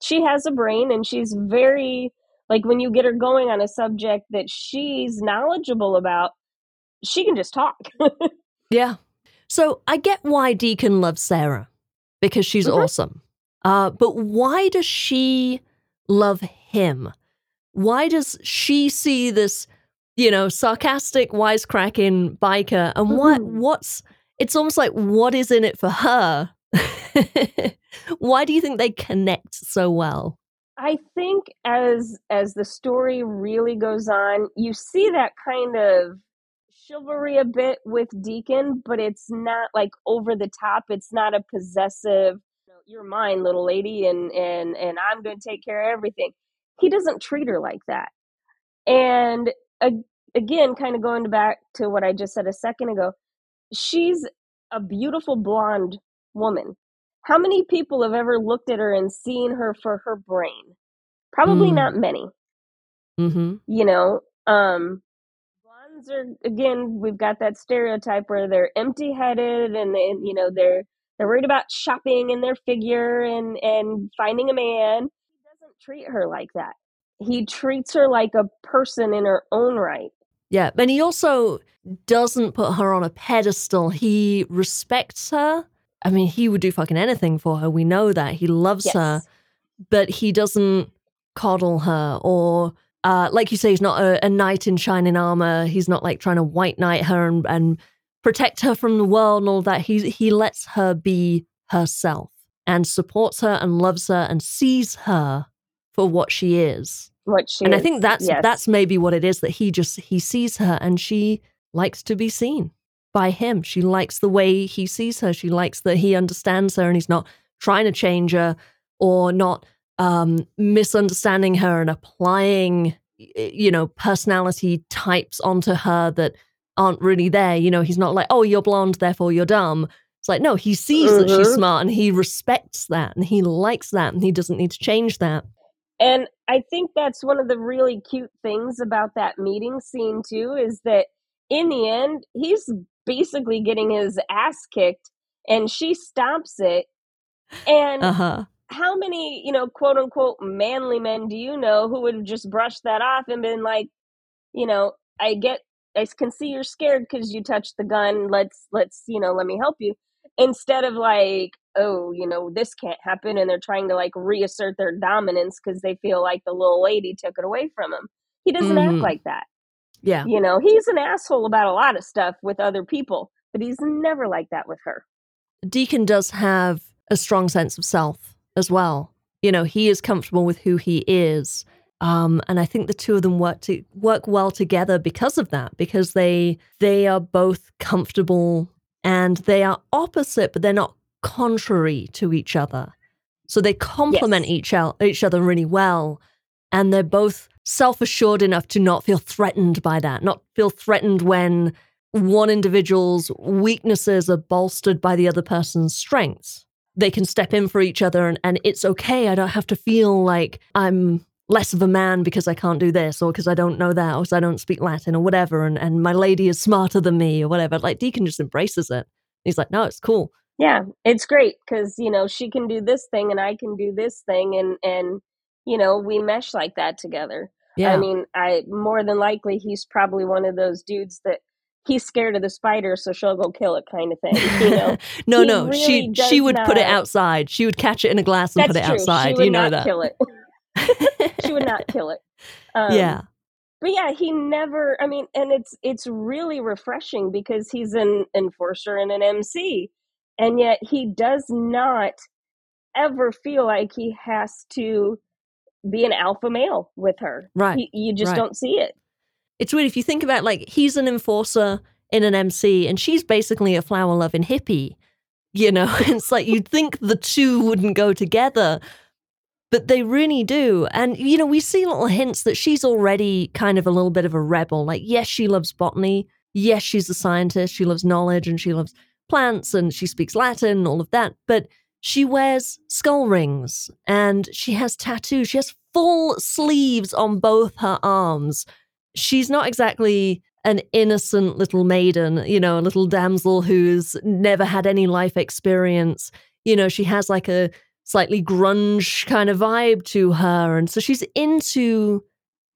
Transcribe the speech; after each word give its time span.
She 0.00 0.22
has 0.22 0.46
a 0.46 0.50
brain 0.50 0.90
and 0.90 1.06
she's 1.06 1.34
very, 1.36 2.12
like, 2.48 2.64
when 2.64 2.80
you 2.80 2.90
get 2.90 3.04
her 3.04 3.12
going 3.12 3.48
on 3.48 3.60
a 3.60 3.68
subject 3.68 4.26
that 4.30 4.48
she's 4.48 5.20
knowledgeable 5.20 5.96
about, 5.96 6.32
she 7.04 7.24
can 7.24 7.36
just 7.36 7.54
talk. 7.54 7.76
yeah. 8.70 8.96
So 9.48 9.82
I 9.86 9.96
get 9.96 10.20
why 10.22 10.54
Deacon 10.54 11.00
loves 11.00 11.20
Sarah 11.20 11.68
because 12.20 12.46
she's 12.46 12.66
mm-hmm. 12.66 12.80
awesome. 12.80 13.20
Uh, 13.64 13.90
but 13.90 14.16
why 14.16 14.68
does 14.70 14.86
she 14.86 15.60
love 16.08 16.40
him? 16.40 17.12
Why 17.72 18.08
does 18.08 18.38
she 18.42 18.88
see 18.88 19.30
this, 19.30 19.66
you 20.16 20.30
know, 20.30 20.48
sarcastic, 20.48 21.30
wisecracking 21.32 22.38
biker? 22.38 22.92
And 22.96 23.16
what 23.16 23.40
mm-hmm. 23.40 23.58
what's 23.58 24.02
it's 24.42 24.56
almost 24.56 24.76
like 24.76 24.90
what 24.90 25.36
is 25.36 25.52
in 25.52 25.62
it 25.62 25.78
for 25.78 25.88
her? 25.88 26.50
why 28.18 28.44
do 28.44 28.52
you 28.52 28.60
think 28.60 28.78
they 28.78 28.90
connect 28.90 29.54
so 29.54 29.88
well? 29.88 30.36
I 30.76 30.98
think 31.14 31.44
as 31.64 32.18
as 32.28 32.54
the 32.54 32.64
story 32.64 33.22
really 33.22 33.76
goes 33.76 34.08
on, 34.08 34.48
you 34.56 34.72
see 34.72 35.10
that 35.10 35.32
kind 35.44 35.76
of 35.76 36.18
chivalry 36.72 37.38
a 37.38 37.44
bit 37.44 37.78
with 37.84 38.08
Deacon, 38.20 38.82
but 38.84 38.98
it's 38.98 39.26
not 39.30 39.70
like 39.74 39.92
over 40.06 40.34
the 40.34 40.50
top. 40.58 40.84
It's 40.88 41.12
not 41.12 41.34
a 41.34 41.44
possessive 41.48 42.40
you're 42.84 43.04
mine, 43.04 43.44
little 43.44 43.64
lady, 43.64 44.06
and 44.08 44.32
and 44.32 44.76
and 44.76 44.98
I'm 44.98 45.22
going 45.22 45.38
to 45.38 45.48
take 45.48 45.64
care 45.64 45.92
of 45.92 45.96
everything. 45.96 46.32
He 46.80 46.90
doesn't 46.90 47.22
treat 47.22 47.46
her 47.46 47.60
like 47.60 47.80
that. 47.86 48.08
And 48.88 49.52
again, 50.34 50.74
kind 50.74 50.96
of 50.96 51.00
going 51.00 51.30
back 51.30 51.58
to 51.74 51.88
what 51.88 52.02
I 52.02 52.12
just 52.12 52.34
said 52.34 52.48
a 52.48 52.52
second 52.52 52.88
ago, 52.88 53.12
she's 53.72 54.26
a 54.72 54.80
beautiful 54.80 55.36
blonde 55.36 55.98
woman. 56.34 56.76
How 57.22 57.38
many 57.38 57.64
people 57.64 58.02
have 58.02 58.14
ever 58.14 58.38
looked 58.38 58.70
at 58.70 58.78
her 58.78 58.92
and 58.92 59.12
seen 59.12 59.52
her 59.52 59.74
for 59.80 60.02
her 60.04 60.16
brain? 60.16 60.76
Probably 61.32 61.70
mm. 61.70 61.74
not 61.74 61.94
many. 61.94 62.26
Mm-hmm. 63.20 63.54
You 63.66 63.84
know, 63.84 64.20
um, 64.46 65.02
blondes 65.64 66.10
are 66.10 66.24
again. 66.44 66.98
We've 66.98 67.16
got 67.16 67.38
that 67.40 67.56
stereotype 67.56 68.24
where 68.28 68.48
they're 68.48 68.70
empty-headed 68.76 69.74
and 69.76 69.94
they, 69.94 70.14
you 70.22 70.34
know, 70.34 70.50
they're 70.52 70.82
they're 71.18 71.28
worried 71.28 71.44
about 71.44 71.70
shopping 71.70 72.32
and 72.32 72.42
their 72.42 72.56
figure 72.56 73.20
and 73.22 73.56
and 73.62 74.10
finding 74.16 74.50
a 74.50 74.54
man. 74.54 75.08
He 75.32 75.38
doesn't 75.44 75.78
treat 75.80 76.08
her 76.08 76.26
like 76.26 76.48
that. 76.54 76.72
He 77.18 77.46
treats 77.46 77.94
her 77.94 78.08
like 78.08 78.34
a 78.34 78.48
person 78.66 79.14
in 79.14 79.26
her 79.26 79.44
own 79.52 79.76
right. 79.76 80.10
Yeah, 80.52 80.70
but 80.74 80.90
he 80.90 81.00
also 81.00 81.60
doesn't 82.06 82.52
put 82.52 82.74
her 82.74 82.92
on 82.92 83.02
a 83.02 83.08
pedestal. 83.08 83.88
He 83.88 84.44
respects 84.50 85.30
her. 85.30 85.64
I 86.04 86.10
mean, 86.10 86.28
he 86.28 86.46
would 86.48 86.60
do 86.60 86.70
fucking 86.70 86.98
anything 86.98 87.38
for 87.38 87.56
her. 87.56 87.70
We 87.70 87.84
know 87.84 88.12
that. 88.12 88.34
He 88.34 88.46
loves 88.46 88.84
yes. 88.84 88.94
her, 88.94 89.22
but 89.88 90.10
he 90.10 90.30
doesn't 90.30 90.90
coddle 91.34 91.78
her 91.80 92.20
or 92.22 92.74
uh, 93.02 93.30
like 93.32 93.50
you 93.50 93.56
say, 93.56 93.70
he's 93.70 93.80
not 93.80 94.00
a, 94.00 94.24
a, 94.24 94.28
knight 94.28 94.66
in 94.66 94.76
shining 94.76 95.16
armor. 95.16 95.66
He's 95.66 95.88
not 95.88 96.04
like 96.04 96.20
trying 96.20 96.36
to 96.36 96.42
white 96.42 96.78
knight 96.78 97.04
her 97.06 97.26
and, 97.26 97.44
and 97.46 97.80
protect 98.22 98.60
her 98.60 98.76
from 98.76 98.98
the 98.98 99.04
world 99.04 99.42
and 99.42 99.48
all 99.48 99.62
that. 99.62 99.80
He 99.80 100.10
he 100.10 100.30
lets 100.30 100.66
her 100.66 100.94
be 100.94 101.46
herself 101.70 102.30
and 102.64 102.86
supports 102.86 103.40
her 103.40 103.58
and 103.60 103.78
loves 103.78 104.06
her 104.06 104.26
and 104.30 104.40
sees 104.40 104.94
her 104.96 105.46
for 105.92 106.08
what 106.08 106.30
she 106.30 106.58
is. 106.58 107.11
What 107.24 107.48
she 107.48 107.64
and 107.64 107.74
is. 107.74 107.80
I 107.80 107.82
think 107.82 108.02
that's 108.02 108.26
yes. 108.26 108.42
that's 108.42 108.66
maybe 108.66 108.98
what 108.98 109.14
it 109.14 109.24
is 109.24 109.40
that 109.40 109.50
he 109.50 109.70
just 109.70 110.00
he 110.00 110.18
sees 110.18 110.56
her 110.56 110.78
and 110.80 111.00
she 111.00 111.40
likes 111.72 112.02
to 112.04 112.16
be 112.16 112.28
seen 112.28 112.72
by 113.12 113.30
him. 113.30 113.62
She 113.62 113.82
likes 113.82 114.18
the 114.18 114.28
way 114.28 114.66
he 114.66 114.86
sees 114.86 115.20
her. 115.20 115.32
She 115.32 115.48
likes 115.48 115.80
that 115.82 115.96
he 115.96 116.14
understands 116.14 116.76
her 116.76 116.84
and 116.84 116.96
he's 116.96 117.08
not 117.08 117.26
trying 117.60 117.84
to 117.84 117.92
change 117.92 118.32
her 118.32 118.56
or 118.98 119.32
not 119.32 119.64
um, 119.98 120.46
misunderstanding 120.58 121.54
her 121.56 121.80
and 121.80 121.90
applying 121.90 122.96
you 123.18 123.70
know 123.70 123.86
personality 123.86 124.82
types 124.90 125.38
onto 125.40 125.74
her 125.74 126.10
that 126.10 126.34
aren't 126.76 127.00
really 127.00 127.28
there. 127.28 127.56
You 127.56 127.70
know, 127.70 127.82
he's 127.82 127.98
not 127.98 128.14
like, 128.14 128.26
oh, 128.30 128.42
you're 128.42 128.62
blonde, 128.62 128.96
therefore 128.96 129.32
you're 129.32 129.46
dumb. 129.46 129.88
It's 130.20 130.28
like, 130.28 130.42
no, 130.42 130.54
he 130.54 130.74
sees 130.74 131.10
mm-hmm. 131.10 131.20
that 131.20 131.28
she's 131.28 131.48
mm-hmm. 131.48 131.54
smart 131.56 131.80
and 131.82 131.90
he 131.90 132.10
respects 132.10 132.86
that 132.86 133.16
and 133.16 133.24
he 133.24 133.42
likes 133.42 133.90
that 133.90 134.14
and 134.14 134.22
he 134.22 134.32
doesn't 134.32 134.56
need 134.56 134.70
to 134.70 134.78
change 134.78 135.18
that. 135.18 135.44
And 135.98 136.28
I 136.52 136.62
think 136.68 136.90
that's 136.94 137.24
one 137.24 137.40
of 137.40 137.48
the 137.48 137.58
really 137.58 138.02
cute 138.02 138.30
things 138.42 138.78
about 138.78 139.14
that 139.14 139.38
meeting 139.38 139.80
scene, 139.80 140.20
too, 140.28 140.52
is 140.52 140.82
that 140.84 141.06
in 141.48 141.70
the 141.70 141.88
end, 141.88 142.26
he's 142.34 142.70
basically 143.06 143.62
getting 143.62 143.90
his 143.90 144.18
ass 144.30 144.66
kicked 144.72 145.10
and 145.48 145.70
she 145.70 145.94
stops 145.94 146.56
it. 146.58 146.86
And 147.66 148.02
uh-huh. 148.02 148.44
how 148.66 148.96
many, 148.96 149.42
you 149.46 149.52
know, 149.52 149.66
quote 149.66 149.96
unquote 149.96 150.36
manly 150.42 151.00
men 151.00 151.26
do 151.26 151.36
you 151.36 151.56
know 151.56 151.88
who 151.88 152.02
would 152.02 152.16
have 152.16 152.24
just 152.24 152.50
brushed 152.50 152.82
that 152.84 153.00
off 153.00 153.24
and 153.28 153.40
been 153.40 153.62
like, 153.62 153.88
you 154.52 154.66
know, 154.66 154.92
I 155.18 155.34
get 155.34 155.60
I 155.96 156.06
can 156.18 156.30
see 156.30 156.48
you're 156.48 156.64
scared 156.64 157.06
because 157.10 157.32
you 157.32 157.42
touched 157.42 157.76
the 157.78 157.84
gun. 157.84 158.28
Let's 158.28 158.66
let's 158.72 159.04
you 159.06 159.20
know 159.20 159.32
let 159.32 159.46
me 159.46 159.58
help 159.58 159.76
you 159.78 159.94
instead 160.38 160.84
of 160.84 160.94
like 160.94 161.52
oh 161.76 162.12
you 162.12 162.26
know 162.26 162.50
this 162.54 162.74
can't 162.74 162.98
happen 163.02 163.38
and 163.38 163.48
they're 163.48 163.60
trying 163.60 163.88
to 163.88 163.94
like 163.94 164.12
reassert 164.14 164.76
their 164.78 164.96
dominance 164.96 165.58
because 165.62 165.80
they 165.80 165.96
feel 166.02 166.22
like 166.22 166.42
the 166.44 166.52
little 166.52 166.82
lady 166.82 167.14
took 167.14 167.34
it 167.38 167.44
away 167.44 167.70
from 167.74 167.92
him. 167.92 168.08
He 168.44 168.52
doesn't 168.52 168.76
mm-hmm. 168.76 168.96
act 168.96 169.02
like 169.02 169.24
that. 169.24 169.44
Yeah, 170.02 170.24
you 170.26 170.40
know 170.40 170.58
he's 170.58 170.88
an 170.88 170.98
asshole 170.98 171.46
about 171.46 171.68
a 171.68 171.72
lot 171.72 171.96
of 171.96 172.04
stuff 172.04 172.36
with 172.42 172.58
other 172.58 172.84
people, 172.84 173.30
but 173.52 173.62
he's 173.62 173.76
never 173.80 174.26
like 174.26 174.48
that 174.50 174.68
with 174.68 174.78
her. 174.84 175.04
Deacon 175.68 176.04
does 176.04 176.30
have 176.30 176.82
a 177.10 177.16
strong 177.16 177.48
sense 177.48 177.78
of 177.78 177.84
self 177.84 178.36
as 178.56 178.70
well. 178.70 179.14
You 179.42 179.52
know, 179.52 179.64
he 179.64 179.88
is 179.88 180.00
comfortable 180.00 180.44
with 180.44 180.58
who 180.58 180.76
he 180.76 181.04
is 181.06 181.64
um, 182.02 182.42
and 182.48 182.58
I 182.58 182.66
think 182.66 182.88
the 182.88 182.94
two 182.94 183.14
of 183.14 183.22
them 183.22 183.38
work 183.38 183.60
to 183.62 183.84
work 183.94 184.26
well 184.26 184.50
together 184.50 184.98
because 184.98 185.38
of 185.38 185.50
that, 185.50 185.76
because 185.76 186.14
they 186.14 186.58
they 186.80 187.06
are 187.06 187.20
both 187.20 187.70
comfortable 187.78 188.68
and 189.04 189.38
they 189.38 189.62
are 189.62 189.80
opposite, 189.92 190.52
but 190.52 190.62
they're 190.62 190.72
not 190.72 190.94
contrary 191.22 192.08
to 192.12 192.32
each 192.32 192.56
other. 192.56 192.92
So 193.46 193.60
they 193.60 193.74
complement 193.74 194.46
yes. 194.48 194.72
each, 194.72 194.74
each 195.02 195.24
other 195.24 195.42
really 195.42 195.64
well. 195.64 196.20
And 196.70 196.92
they're 196.92 197.02
both 197.02 197.48
self 197.64 198.00
assured 198.00 198.42
enough 198.42 198.66
to 198.68 198.80
not 198.80 199.04
feel 199.04 199.18
threatened 199.18 199.82
by 199.82 200.00
that, 200.00 200.22
not 200.22 200.42
feel 200.54 200.70
threatened 200.70 201.22
when 201.22 201.72
one 202.12 202.50
individual's 202.50 203.30
weaknesses 203.38 204.28
are 204.28 204.36
bolstered 204.36 205.00
by 205.00 205.16
the 205.16 205.28
other 205.28 205.42
person's 205.42 205.94
strengths. 205.94 206.66
They 206.94 207.10
can 207.10 207.24
step 207.24 207.54
in 207.54 207.68
for 207.68 207.80
each 207.80 208.02
other 208.02 208.28
and, 208.28 208.38
and 208.44 208.60
it's 208.64 208.84
okay. 208.84 209.28
I 209.28 209.34
don't 209.34 209.48
have 209.48 209.66
to 209.68 209.76
feel 209.76 210.22
like 210.22 210.60
I'm 210.74 211.24
less 211.52 211.72
of 211.72 211.82
a 211.82 211.86
man 211.86 212.22
because 212.22 212.48
I 212.48 212.54
can't 212.54 212.80
do 212.80 212.90
this 212.90 213.22
or 213.22 213.30
because 213.30 213.46
I 213.46 213.54
don't 213.54 213.78
know 213.78 213.92
that 213.92 214.14
or 214.14 214.22
because 214.22 214.32
I 214.32 214.40
don't 214.40 214.58
speak 214.58 214.80
Latin 214.80 215.14
or 215.14 215.22
whatever. 215.22 215.64
And, 215.66 215.78
and 215.78 216.02
my 216.02 216.12
lady 216.12 216.48
is 216.48 216.58
smarter 216.58 217.00
than 217.00 217.18
me 217.18 217.42
or 217.42 217.48
whatever. 217.48 217.78
Like 217.78 217.98
Deacon 217.98 218.26
just 218.26 218.40
embraces 218.40 218.90
it. 218.90 219.06
He's 219.44 219.58
like, 219.58 219.70
no, 219.70 219.84
it's 219.84 220.00
cool. 220.00 220.32
Yeah, 220.58 220.82
it's 221.04 221.26
great 221.26 221.56
because, 221.64 221.94
you 221.98 222.10
know, 222.10 222.26
she 222.26 222.50
can 222.50 222.68
do 222.68 222.80
this 222.80 223.06
thing 223.10 223.30
and 223.30 223.40
I 223.40 223.56
can 223.56 223.76
do 223.76 223.92
this 223.94 224.22
thing. 224.26 224.54
And, 224.56 224.76
and, 224.82 225.20
you 225.66 225.76
know, 225.76 225.98
we 225.98 226.18
mesh 226.18 226.54
like 226.54 226.74
that 226.76 226.98
together. 226.98 227.50
Yeah. 227.76 227.92
I 227.92 227.96
mean, 227.96 228.24
I 228.34 228.62
more 228.68 229.02
than 229.04 229.18
likely 229.18 229.56
he's 229.56 229.84
probably 229.84 230.24
one 230.24 230.44
of 230.44 230.56
those 230.56 230.82
dudes 230.82 231.20
that 231.24 231.40
he's 231.86 232.04
scared 232.04 232.36
of 232.36 232.42
the 232.42 232.50
spider, 232.50 232.96
so 232.96 233.12
she'll 233.12 233.36
go 233.36 233.50
kill 233.50 233.76
it, 233.76 233.84
kind 233.90 234.12
of 234.12 234.20
thing. 234.20 234.36
You 234.60 234.70
know? 234.76 234.96
no, 235.26 235.40
he 235.40 235.46
no, 235.46 235.64
really 235.66 235.78
she 235.78 236.12
she 236.28 236.40
would 236.40 236.56
not... 236.56 236.66
put 236.66 236.76
it 236.76 236.86
outside. 236.86 237.48
She 237.48 237.64
would 237.64 237.78
catch 237.78 238.04
it 238.04 238.10
in 238.10 238.18
a 238.18 238.22
glass 238.22 238.54
and 238.54 238.62
That's 238.62 238.68
put 238.68 238.76
it 238.76 238.84
true. 238.84 238.94
outside. 238.94 239.38
you 239.38 239.50
know 239.50 239.70
that. 239.70 239.84
Kill 239.84 240.02
it. 240.02 240.16
She 241.44 241.52
would 241.52 241.66
not 241.66 241.86
kill 241.88 242.10
it. 242.10 242.20
Um, 242.74 242.94
yeah. 242.94 243.20
But 243.82 243.90
yeah, 243.90 244.12
he 244.12 244.32
never. 244.32 244.96
I 245.00 245.06
mean, 245.06 245.26
and 245.34 245.52
it's 245.52 245.76
it's 245.82 246.06
really 246.06 246.60
refreshing 246.60 247.30
because 247.30 247.70
he's 247.70 247.92
an 247.92 248.24
enforcer 248.34 248.96
and 248.96 249.12
an 249.12 249.22
MC, 249.22 249.90
and 250.38 250.58
yet 250.58 250.78
he 250.80 251.06
does 251.06 251.44
not 251.50 252.14
ever 252.96 253.30
feel 253.30 253.66
like 253.66 253.92
he 253.92 254.16
has 254.24 254.64
to 254.70 255.18
be 255.88 256.04
an 256.04 256.12
alpha 256.12 256.48
male 256.48 256.90
with 256.96 257.16
her. 257.18 257.50
Right. 257.54 257.76
He, 257.76 257.90
you 257.92 258.14
just 258.14 258.30
right. 258.30 258.36
don't 258.36 258.56
see 258.56 258.78
it. 258.78 258.96
It's 259.58 259.72
weird 259.72 259.86
if 259.86 259.96
you 259.96 260.02
think 260.02 260.22
about 260.22 260.44
like 260.44 260.68
he's 260.68 260.96
an 260.96 261.08
enforcer 261.08 261.80
in 262.10 262.22
an 262.24 262.34
MC, 262.34 262.86
and 262.86 262.98
she's 262.98 263.24
basically 263.24 263.74
a 263.74 263.82
flower 263.82 264.14
loving 264.14 264.44
hippie. 264.44 264.96
You 265.52 265.72
know, 265.72 265.94
it's 266.00 266.32
like 266.32 266.46
you'd 266.46 266.68
think 266.68 266.98
the 267.00 267.16
two 267.16 267.60
wouldn't 267.60 267.96
go 267.96 268.12
together, 268.12 268.80
but 269.72 269.88
they 269.88 270.02
really 270.02 270.44
do. 270.44 270.86
And, 270.90 271.16
you 271.16 271.38
know, 271.38 271.46
we 271.46 271.58
see 271.58 271.86
little 271.86 272.06
hints 272.06 272.42
that 272.42 272.58
she's 272.58 272.84
already 272.84 273.50
kind 273.54 273.78
of 273.78 273.86
a 273.86 273.90
little 273.90 274.10
bit 274.10 274.26
of 274.26 274.34
a 274.34 274.40
rebel. 274.40 274.84
Like, 274.84 275.00
yes, 275.02 275.26
she 275.26 275.48
loves 275.48 275.72
botany. 275.72 276.28
Yes, 276.52 276.82
she's 276.82 277.08
a 277.08 277.14
scientist. 277.14 277.72
She 277.72 277.86
loves 277.86 278.04
knowledge 278.04 278.46
and 278.46 278.60
she 278.60 278.74
loves 278.74 278.92
plants 279.30 279.72
and 279.72 279.92
she 279.92 280.06
speaks 280.06 280.34
Latin 280.34 280.78
and 280.78 280.86
all 280.86 281.00
of 281.00 281.10
that. 281.10 281.34
But 281.48 281.68
she 282.00 282.22
wears 282.22 282.78
skull 282.88 283.28
rings 283.28 283.90
and 284.06 284.46
she 284.52 284.74
has 284.74 284.94
tattoos. 284.94 285.48
She 285.48 285.56
has 285.56 285.74
full 285.94 286.38
sleeves 286.38 287.14
on 287.14 287.38
both 287.38 287.72
her 287.78 287.98
arms. 288.02 288.66
She's 289.14 289.48
not 289.48 289.66
exactly 289.66 290.42
an 290.64 290.80
innocent 290.92 291.56
little 291.56 291.84
maiden, 291.84 292.44
you 292.46 292.60
know, 292.60 292.78
a 292.78 292.80
little 292.80 293.06
damsel 293.06 293.62
who's 293.62 294.16
never 294.22 294.66
had 294.66 294.86
any 294.86 295.06
life 295.06 295.38
experience. 295.38 296.30
You 296.66 296.76
know, 296.76 296.90
she 296.90 297.04
has 297.04 297.30
like 297.30 297.48
a 297.48 297.70
slightly 298.04 298.42
grunge 298.42 299.26
kind 299.26 299.48
of 299.50 299.58
vibe 299.58 300.04
to 300.04 300.32
her. 300.32 300.76
And 300.76 300.90
so 300.90 301.00
she's 301.00 301.22
into 301.34 302.24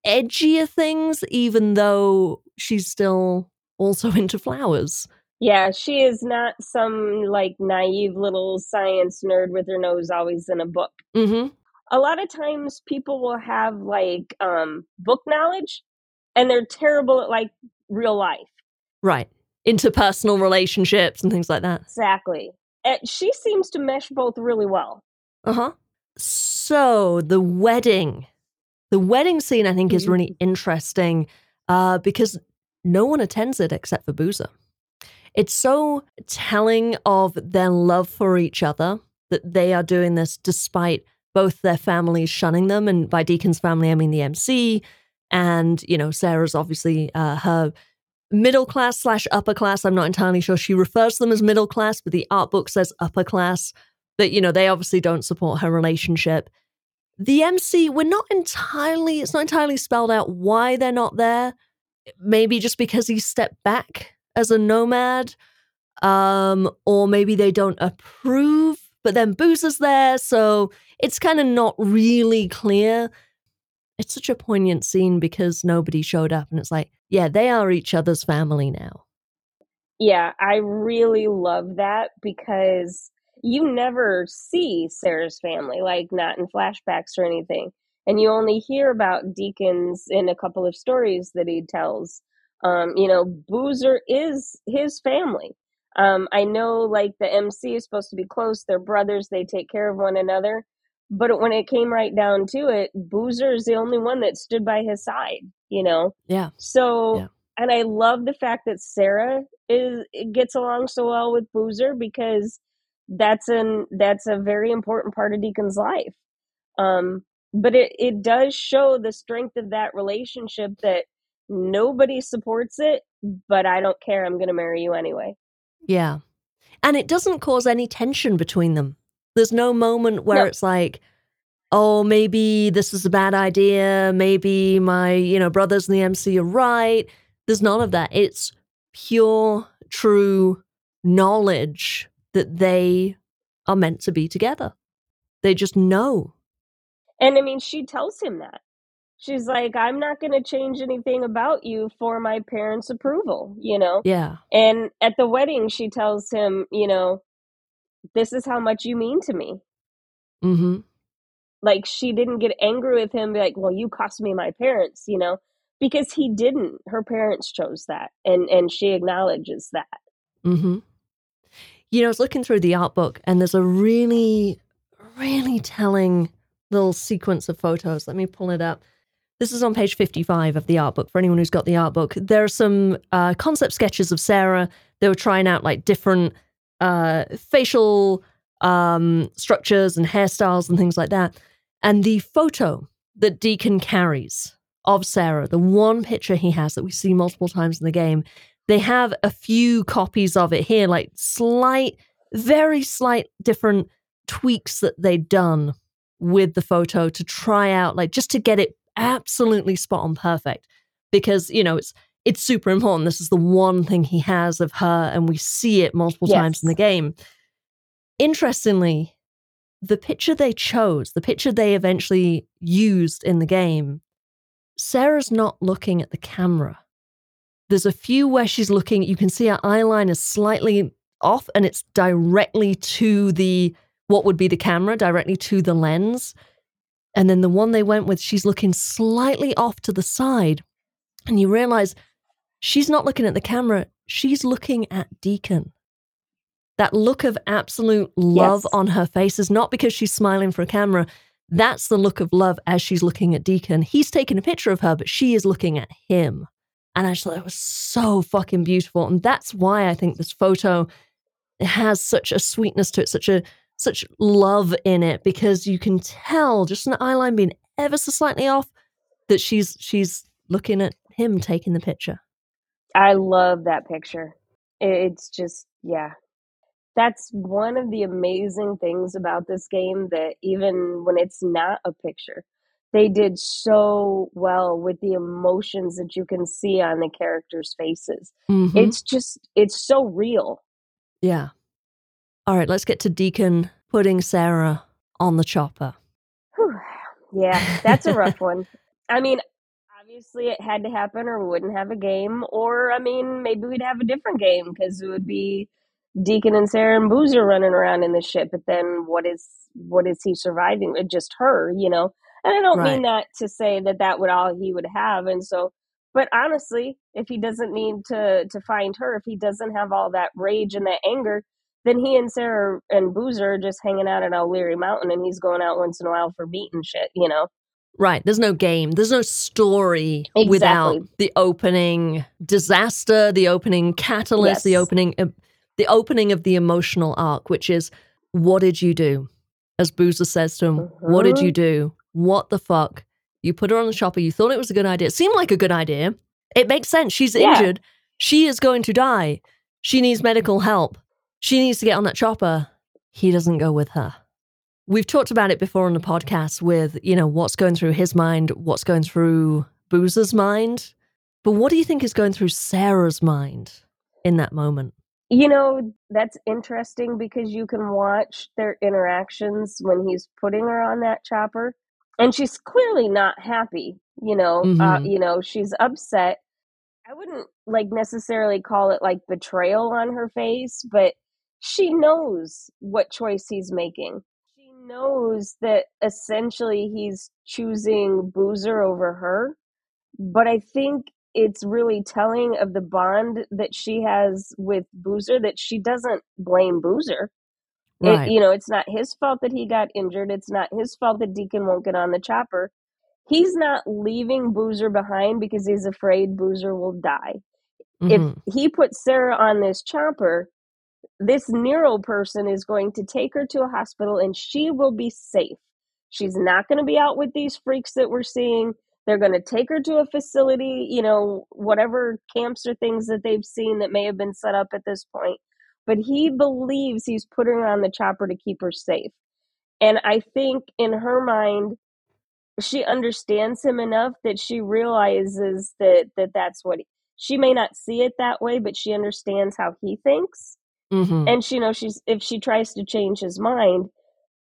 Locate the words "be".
98.16-98.24, 144.12-144.28, 163.32-163.38, 234.36-234.46, 305.26-305.68, 414.92-415.10, 416.84-416.98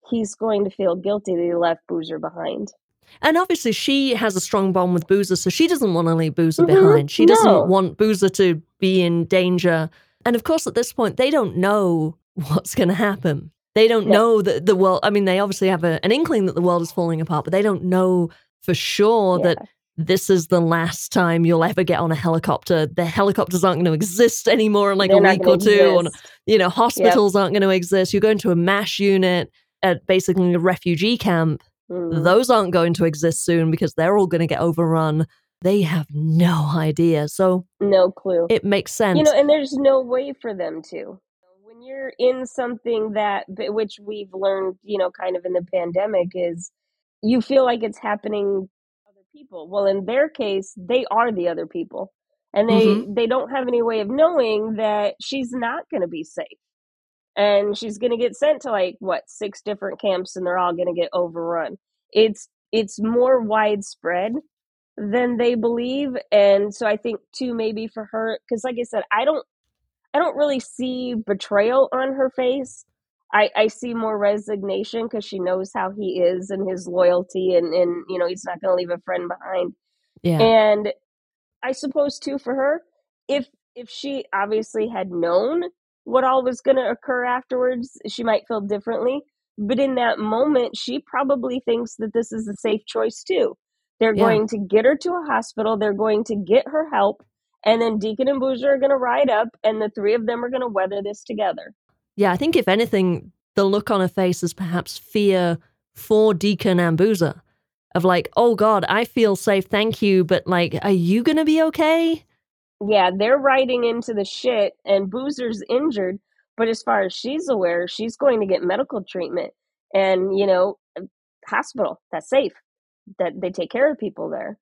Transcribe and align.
he's 0.08 0.34
going 0.34 0.64
to 0.64 0.70
feel 0.70 0.96
guilty 0.96 1.36
that 1.36 1.42
he 1.42 1.54
left 1.54 1.86
boozer 1.86 2.18
behind 2.18 2.72
And 3.20 3.36
obviously, 3.36 3.72
she 3.72 4.14
has 4.14 4.36
a 4.36 4.40
strong 4.40 4.72
bond 4.72 4.94
with 4.94 5.06
Boozer, 5.06 5.36
so 5.36 5.50
she 5.50 5.66
doesn't 5.68 5.92
want 5.92 6.08
to 6.08 6.14
leave 6.14 6.34
Boozer 6.36 6.62
Mhm. 6.62 6.66
behind. 6.68 7.10
She 7.10 7.26
doesn't 7.26 7.44
No. 7.44 7.62
want 7.64 7.98
Boozer 7.98 8.28
to 8.30 8.62
be 8.78 9.02
in 9.02 9.24
danger. 9.26 9.90
And 10.26 10.36
of 10.36 10.44
course, 10.44 10.66
at 10.66 10.74
this 10.74 10.92
point, 10.92 11.16
they 11.16 11.30
don't 11.30 11.56
know 11.56 12.16
what's 12.34 12.74
going 12.74 12.88
to 12.88 12.94
happen. 12.94 13.50
They 13.74 13.86
don't 13.88 14.08
No. 14.08 14.12
know 14.12 14.42
that 14.42 14.66
the 14.66 14.74
world, 14.76 15.00
I 15.02 15.10
mean, 15.10 15.24
they 15.26 15.38
obviously 15.38 15.68
have 15.68 15.84
a, 15.84 16.04
an 16.04 16.12
inkling 16.12 16.46
that 16.46 16.54
the 16.54 16.60
world 16.60 16.82
is 16.82 16.90
falling 16.92 17.20
apart, 17.20 17.44
but 17.44 17.52
they 17.52 17.62
don't 17.62 17.84
know 17.84 18.30
for 18.62 18.74
sure 18.74 19.38
Yeah. 19.38 19.54
that 19.54 19.68
this 19.96 20.30
is 20.30 20.46
the 20.48 20.60
last 20.60 21.12
time 21.12 21.44
you'll 21.44 21.62
ever 21.64 21.82
get 21.84 22.00
on 22.00 22.10
a 22.10 22.14
helicopter. 22.14 22.86
The 22.86 23.04
helicopters 23.04 23.62
aren't 23.64 23.78
going 23.78 23.84
to 23.86 23.92
exist 23.92 24.48
anymore 24.48 24.92
in 24.92 24.98
like 24.98 25.10
They're 25.10 25.24
a 25.24 25.30
week 25.30 25.46
or 25.46 25.56
two. 25.58 25.92
Or, 25.96 26.02
you 26.46 26.56
know, 26.58 26.68
hospitals 26.70 27.36
aren't 27.36 27.52
going 27.52 27.62
to 27.62 27.68
exist. 27.70 28.12
You're 28.12 28.20
going 28.20 28.38
to 28.38 28.50
a 28.50 28.56
MASH 28.56 28.98
unit 28.98 29.50
at 29.82 30.06
basically 30.06 30.52
a 30.54 30.58
refugee 30.58 31.16
camp 31.18 31.62
Mhm. 31.90 32.22
those 32.22 32.50
aren't 32.50 32.72
going 32.72 32.94
to 32.94 33.04
exist 33.04 33.44
soon 33.44 33.70
because 33.70 33.94
they're 33.94 34.16
all 34.16 34.28
going 34.28 34.40
to 34.40 34.46
get 34.46 34.60
overrun. 34.60 35.26
They 35.62 35.82
have 35.82 36.06
no 36.12 36.70
idea. 36.74 37.28
So 37.28 37.66
no 37.80 38.10
clue 38.10 38.46
it 38.50 38.64
makes 38.64 38.92
sense. 38.92 39.18
you 39.18 39.24
know 39.24 39.32
and 39.32 39.48
there's 39.48 39.72
no 39.74 40.00
way 40.00 40.32
for 40.40 40.54
them 40.54 40.82
to 40.90 41.18
when 41.62 41.82
you're 41.82 42.12
in 42.18 42.46
something 42.46 43.12
that 43.12 43.44
which 43.48 43.98
we've 44.02 44.32
learned 44.34 44.76
you 44.82 44.98
know 44.98 45.10
kind 45.10 45.36
of 45.36 45.44
in 45.44 45.52
the 45.52 45.64
pandemic 45.72 46.28
is 46.34 46.70
you 47.22 47.40
feel 47.40 47.64
like 47.64 47.82
it's 47.82 47.98
happening 47.98 48.68
to 48.68 49.10
other 49.10 49.24
people 49.34 49.68
well 49.68 49.86
in 49.86 50.04
their 50.06 50.28
case 50.28 50.72
they 50.76 51.04
are 51.10 51.32
the 51.32 51.48
other 51.48 51.66
people 51.66 52.12
and 52.54 52.68
they 52.68 52.86
Mhm. 52.86 53.14
they 53.14 53.26
don't 53.26 53.50
have 53.50 53.66
any 53.68 53.82
way 53.82 54.00
of 54.00 54.08
knowing 54.08 54.74
that 54.76 55.14
she's 55.20 55.52
not 55.52 55.84
going 55.90 56.02
to 56.02 56.08
be 56.08 56.24
safe 56.24 56.58
and 57.36 57.76
she's 57.78 57.98
going 57.98 58.10
to 58.12 58.16
get 58.18 58.36
sent 58.36 58.62
to 58.62 58.70
like 58.70 58.96
what 59.00 59.22
six 59.26 59.62
different 59.62 60.00
camps 60.00 60.36
and 60.36 60.46
they're 60.46 60.58
all 60.58 60.74
going 60.74 60.92
to 60.94 61.00
get 61.00 61.10
overrun 61.12 61.78
it's 62.12 62.48
it's 62.72 63.00
more 63.00 63.40
widespread 63.40 64.32
than 65.00 65.36
they 65.36 65.54
believe 65.54 66.10
and 66.30 66.74
so 66.74 66.86
i 66.86 66.96
think 66.96 67.20
too 67.32 67.54
maybe 67.54 67.88
for 67.88 68.08
her 68.12 68.38
because 68.46 68.64
like 68.64 68.76
i 68.78 68.82
said 68.82 69.02
i 69.10 69.24
don't 69.24 69.46
i 70.12 70.18
don't 70.18 70.36
really 70.36 70.60
see 70.60 71.14
betrayal 71.26 71.88
on 71.92 72.12
her 72.12 72.28
face 72.28 72.84
i 73.32 73.48
i 73.56 73.66
see 73.66 73.94
more 73.94 74.18
resignation 74.18 75.04
because 75.04 75.24
she 75.24 75.38
knows 75.38 75.70
how 75.74 75.90
he 75.90 76.20
is 76.20 76.50
and 76.50 76.68
his 76.68 76.86
loyalty 76.86 77.54
and 77.54 77.72
and 77.72 78.04
you 78.08 78.18
know 78.18 78.26
he's 78.26 78.44
not 78.44 78.60
going 78.60 78.70
to 78.70 78.76
leave 78.76 78.90
a 78.90 79.00
friend 79.04 79.28
behind 79.28 79.72
yeah. 80.22 80.38
and 80.38 80.92
I 81.62 81.72
suppose 81.72 82.18
too 82.18 82.38
for 82.38 82.54
her, 82.54 82.82
if 83.28 83.46
if 83.74 83.88
she 83.88 84.24
obviously 84.34 84.88
had 84.88 85.10
known 85.10 85.64
what 86.04 86.24
all 86.24 86.42
was 86.42 86.60
going 86.60 86.76
to 86.76 86.90
occur 86.90 87.24
afterwards, 87.24 87.98
she 88.08 88.24
might 88.24 88.46
feel 88.48 88.60
differently. 88.60 89.20
But 89.58 89.78
in 89.78 89.94
that 89.96 90.18
moment, 90.18 90.76
she 90.76 91.00
probably 91.00 91.60
thinks 91.64 91.96
that 91.96 92.12
this 92.14 92.32
is 92.32 92.48
a 92.48 92.54
safe 92.54 92.84
choice 92.86 93.22
too. 93.22 93.56
They're 94.00 94.14
Yeah. 94.14 94.24
going 94.24 94.48
to 94.48 94.58
get 94.58 94.84
her 94.84 94.96
to 94.96 95.10
a 95.12 95.26
hospital. 95.26 95.76
They're 95.76 95.92
going 95.92 96.24
to 96.24 96.36
get 96.36 96.66
her 96.66 96.88
help, 96.90 97.22
and 97.64 97.80
then 97.80 97.98
Deacon 97.98 98.28
and 98.28 98.40
Boozer 98.40 98.72
are 98.74 98.78
going 98.78 98.90
to 98.90 98.96
ride 98.96 99.30
up, 99.30 99.48
and 99.62 99.80
the 99.80 99.90
three 99.90 100.14
of 100.14 100.26
them 100.26 100.44
are 100.44 100.48
going 100.50 100.62
to 100.62 100.68
weather 100.68 101.02
this 101.02 101.22
together. 101.22 101.74
yeah, 102.16 102.32
I 102.32 102.36
think 102.36 102.56
if 102.56 102.66
anything, 102.68 103.32
the 103.54 103.64
look 103.64 103.90
on 103.90 104.00
her 104.00 104.08
face 104.08 104.42
is 104.42 104.52
perhaps 104.52 104.98
fear 104.98 105.58
for 105.94 106.34
Deacon 106.34 106.78
and 106.80 106.96
Boozer 106.98 107.42
of 107.94 108.04
like, 108.04 108.28
oh 108.36 108.54
God, 108.54 108.84
I 108.88 109.04
feel 109.04 109.36
safe, 109.36 109.64
thank 109.66 110.00
you, 110.02 110.24
but 110.24 110.46
like, 110.46 110.78
are 110.82 110.90
you 110.90 111.22
going 111.22 111.36
to 111.38 111.44
be 111.44 111.60
okay? 111.64 112.24
Yeah, 112.86 113.10
they're 113.16 113.36
riding 113.38 113.84
into 113.84 114.14
the 114.14 114.24
shit, 114.24 114.74
and 114.84 115.10
Boozer's 115.10 115.62
injured. 115.68 116.18
But 116.56 116.68
as 116.68 116.82
far 116.82 117.02
as 117.02 117.12
she's 117.12 117.48
aware, 117.48 117.88
she's 117.88 118.16
going 118.16 118.40
to 118.40 118.46
get 118.46 118.62
medical 118.62 119.02
treatment, 119.02 119.52
and 119.94 120.38
you 120.38 120.46
know, 120.46 120.78
hospital 121.46 122.00
that's 122.12 122.28
safe. 122.28 122.52
That 123.18 123.40
they 123.40 123.50
take 123.50 123.70
care 123.70 123.90
of 123.90 123.98
people 123.98 124.28
there. 124.28 124.58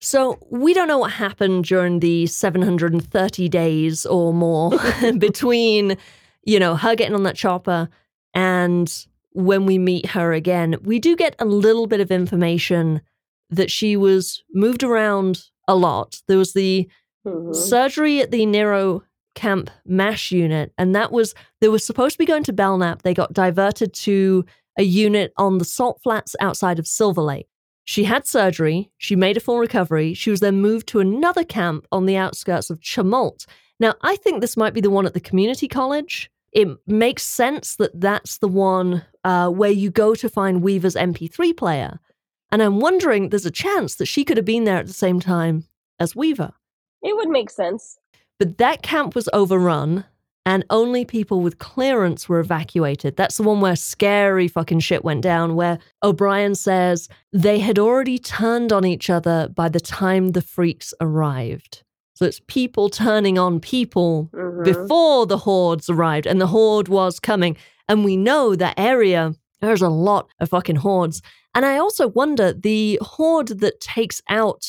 So 0.00 0.38
we 0.50 0.72
don't 0.72 0.88
know 0.88 0.98
what 0.98 1.12
happened 1.12 1.64
during 1.64 2.00
the 2.00 2.26
730 2.26 3.48
days 3.48 4.06
or 4.06 4.32
more 4.32 4.70
between, 5.18 5.96
you 6.44 6.58
know, 6.58 6.74
her 6.76 6.94
getting 6.96 7.14
on 7.14 7.24
that 7.24 7.36
chopper 7.36 7.88
and 8.34 9.06
when 9.32 9.66
we 9.66 9.78
meet 9.78 10.06
her 10.06 10.32
again. 10.32 10.76
We 10.82 10.98
do 10.98 11.14
get 11.16 11.36
a 11.38 11.44
little 11.44 11.86
bit 11.86 12.00
of 12.00 12.10
information 12.10 13.02
that 13.50 13.70
she 13.70 13.96
was 13.96 14.42
moved 14.54 14.82
around 14.82 15.42
a 15.68 15.74
lot. 15.76 16.20
There 16.28 16.38
was 16.38 16.52
the 16.54 16.88
Mhm. 17.26 17.54
surgery 17.54 18.20
at 18.22 18.30
the 18.30 18.46
Nero 18.46 19.02
camp 19.34 19.68
MASH 19.84 20.32
unit, 20.32 20.72
and 20.78 20.94
that 20.94 21.12
was 21.12 21.34
they 21.60 21.68
were 21.68 21.78
supposed 21.78 22.14
to 22.14 22.18
be 22.18 22.24
going 22.24 22.44
to 22.44 22.52
Belknap. 22.52 23.02
They 23.02 23.12
got 23.12 23.34
diverted 23.34 23.92
to 23.94 24.46
a 24.78 24.82
unit 24.84 25.34
on 25.36 25.58
the 25.58 25.64
salt 25.66 26.00
flats 26.02 26.34
outside 26.40 26.78
of 26.78 26.86
Silver 26.86 27.20
Lake. 27.20 27.49
She 27.84 28.04
had 28.04 28.26
surgery, 28.26 28.90
she 28.98 29.16
made 29.16 29.36
a 29.36 29.40
full 29.40 29.58
recovery. 29.58 30.14
She 30.14 30.30
was 30.30 30.40
then 30.40 30.60
moved 30.60 30.86
to 30.88 31.00
another 31.00 31.44
camp 31.44 31.86
on 31.90 32.06
the 32.06 32.16
outskirts 32.16 32.70
of 32.70 32.80
Chemult. 32.80 33.46
Now, 33.80 33.94
I 34.02 34.16
think 34.16 34.40
this 34.40 34.56
might 34.56 34.74
be 34.74 34.80
the 34.80 34.90
one 34.90 35.06
at 35.06 35.14
the 35.14 35.20
community 35.20 35.66
college. 35.66 36.30
It 36.52 36.68
makes 36.86 37.22
sense 37.22 37.76
that 37.76 37.98
that's 37.98 38.38
the 38.38 38.48
one 38.48 39.04
uh, 39.24 39.48
where 39.48 39.70
you 39.70 39.90
go 39.90 40.14
to 40.14 40.28
find 40.28 40.62
Weaver's 40.62 40.94
MP3 40.94 41.56
player. 41.56 41.98
And 42.52 42.62
I'm 42.62 42.80
wondering, 42.80 43.28
there's 43.28 43.46
a 43.46 43.50
chance 43.50 43.94
that 43.96 44.06
she 44.06 44.24
could 44.24 44.36
have 44.36 44.46
been 44.46 44.64
there 44.64 44.78
at 44.78 44.86
the 44.86 44.92
same 44.92 45.20
time 45.20 45.64
as 45.98 46.16
Weaver. 46.16 46.52
It 47.02 47.16
would 47.16 47.28
make 47.28 47.50
sense. 47.50 47.98
But 48.38 48.58
that 48.58 48.82
camp 48.82 49.14
was 49.14 49.28
overrun 49.32 50.04
and 50.46 50.64
only 50.70 51.04
people 51.04 51.40
with 51.40 51.58
clearance 51.58 52.28
were 52.28 52.40
evacuated. 52.40 53.16
That's 53.16 53.36
the 53.36 53.42
one 53.42 53.60
where 53.60 53.76
scary 53.76 54.48
fucking 54.48 54.80
shit 54.80 55.04
went 55.04 55.22
down, 55.22 55.54
where 55.54 55.78
O'Brien 56.02 56.54
says 56.54 57.08
they 57.32 57.58
had 57.58 57.78
already 57.78 58.18
turned 58.18 58.72
on 58.72 58.84
each 58.84 59.10
other 59.10 59.48
by 59.54 59.68
the 59.68 59.80
time 59.80 60.28
the 60.28 60.42
freaks 60.42 60.94
arrived. 61.00 61.82
So 62.14 62.24
it's 62.24 62.40
people 62.48 62.90
turning 62.90 63.38
on 63.38 63.60
people 63.60 64.28
Mhm. 64.34 64.64
before 64.64 65.26
the 65.26 65.38
hordes 65.38 65.88
arrived, 65.88 66.26
and 66.26 66.40
the 66.40 66.48
horde 66.48 66.88
was 66.88 67.18
coming. 67.20 67.56
And 67.88 68.04
we 68.04 68.16
know 68.16 68.54
that 68.56 68.74
area, 68.78 69.34
there's 69.60 69.82
a 69.82 69.88
lot 69.88 70.28
of 70.38 70.50
fucking 70.50 70.76
hordes. 70.76 71.22
And 71.54 71.66
I 71.66 71.78
also 71.78 72.08
wonder 72.08 72.52
the 72.52 72.98
horde 73.02 73.60
that 73.60 73.80
takes 73.80 74.22
out 74.28 74.66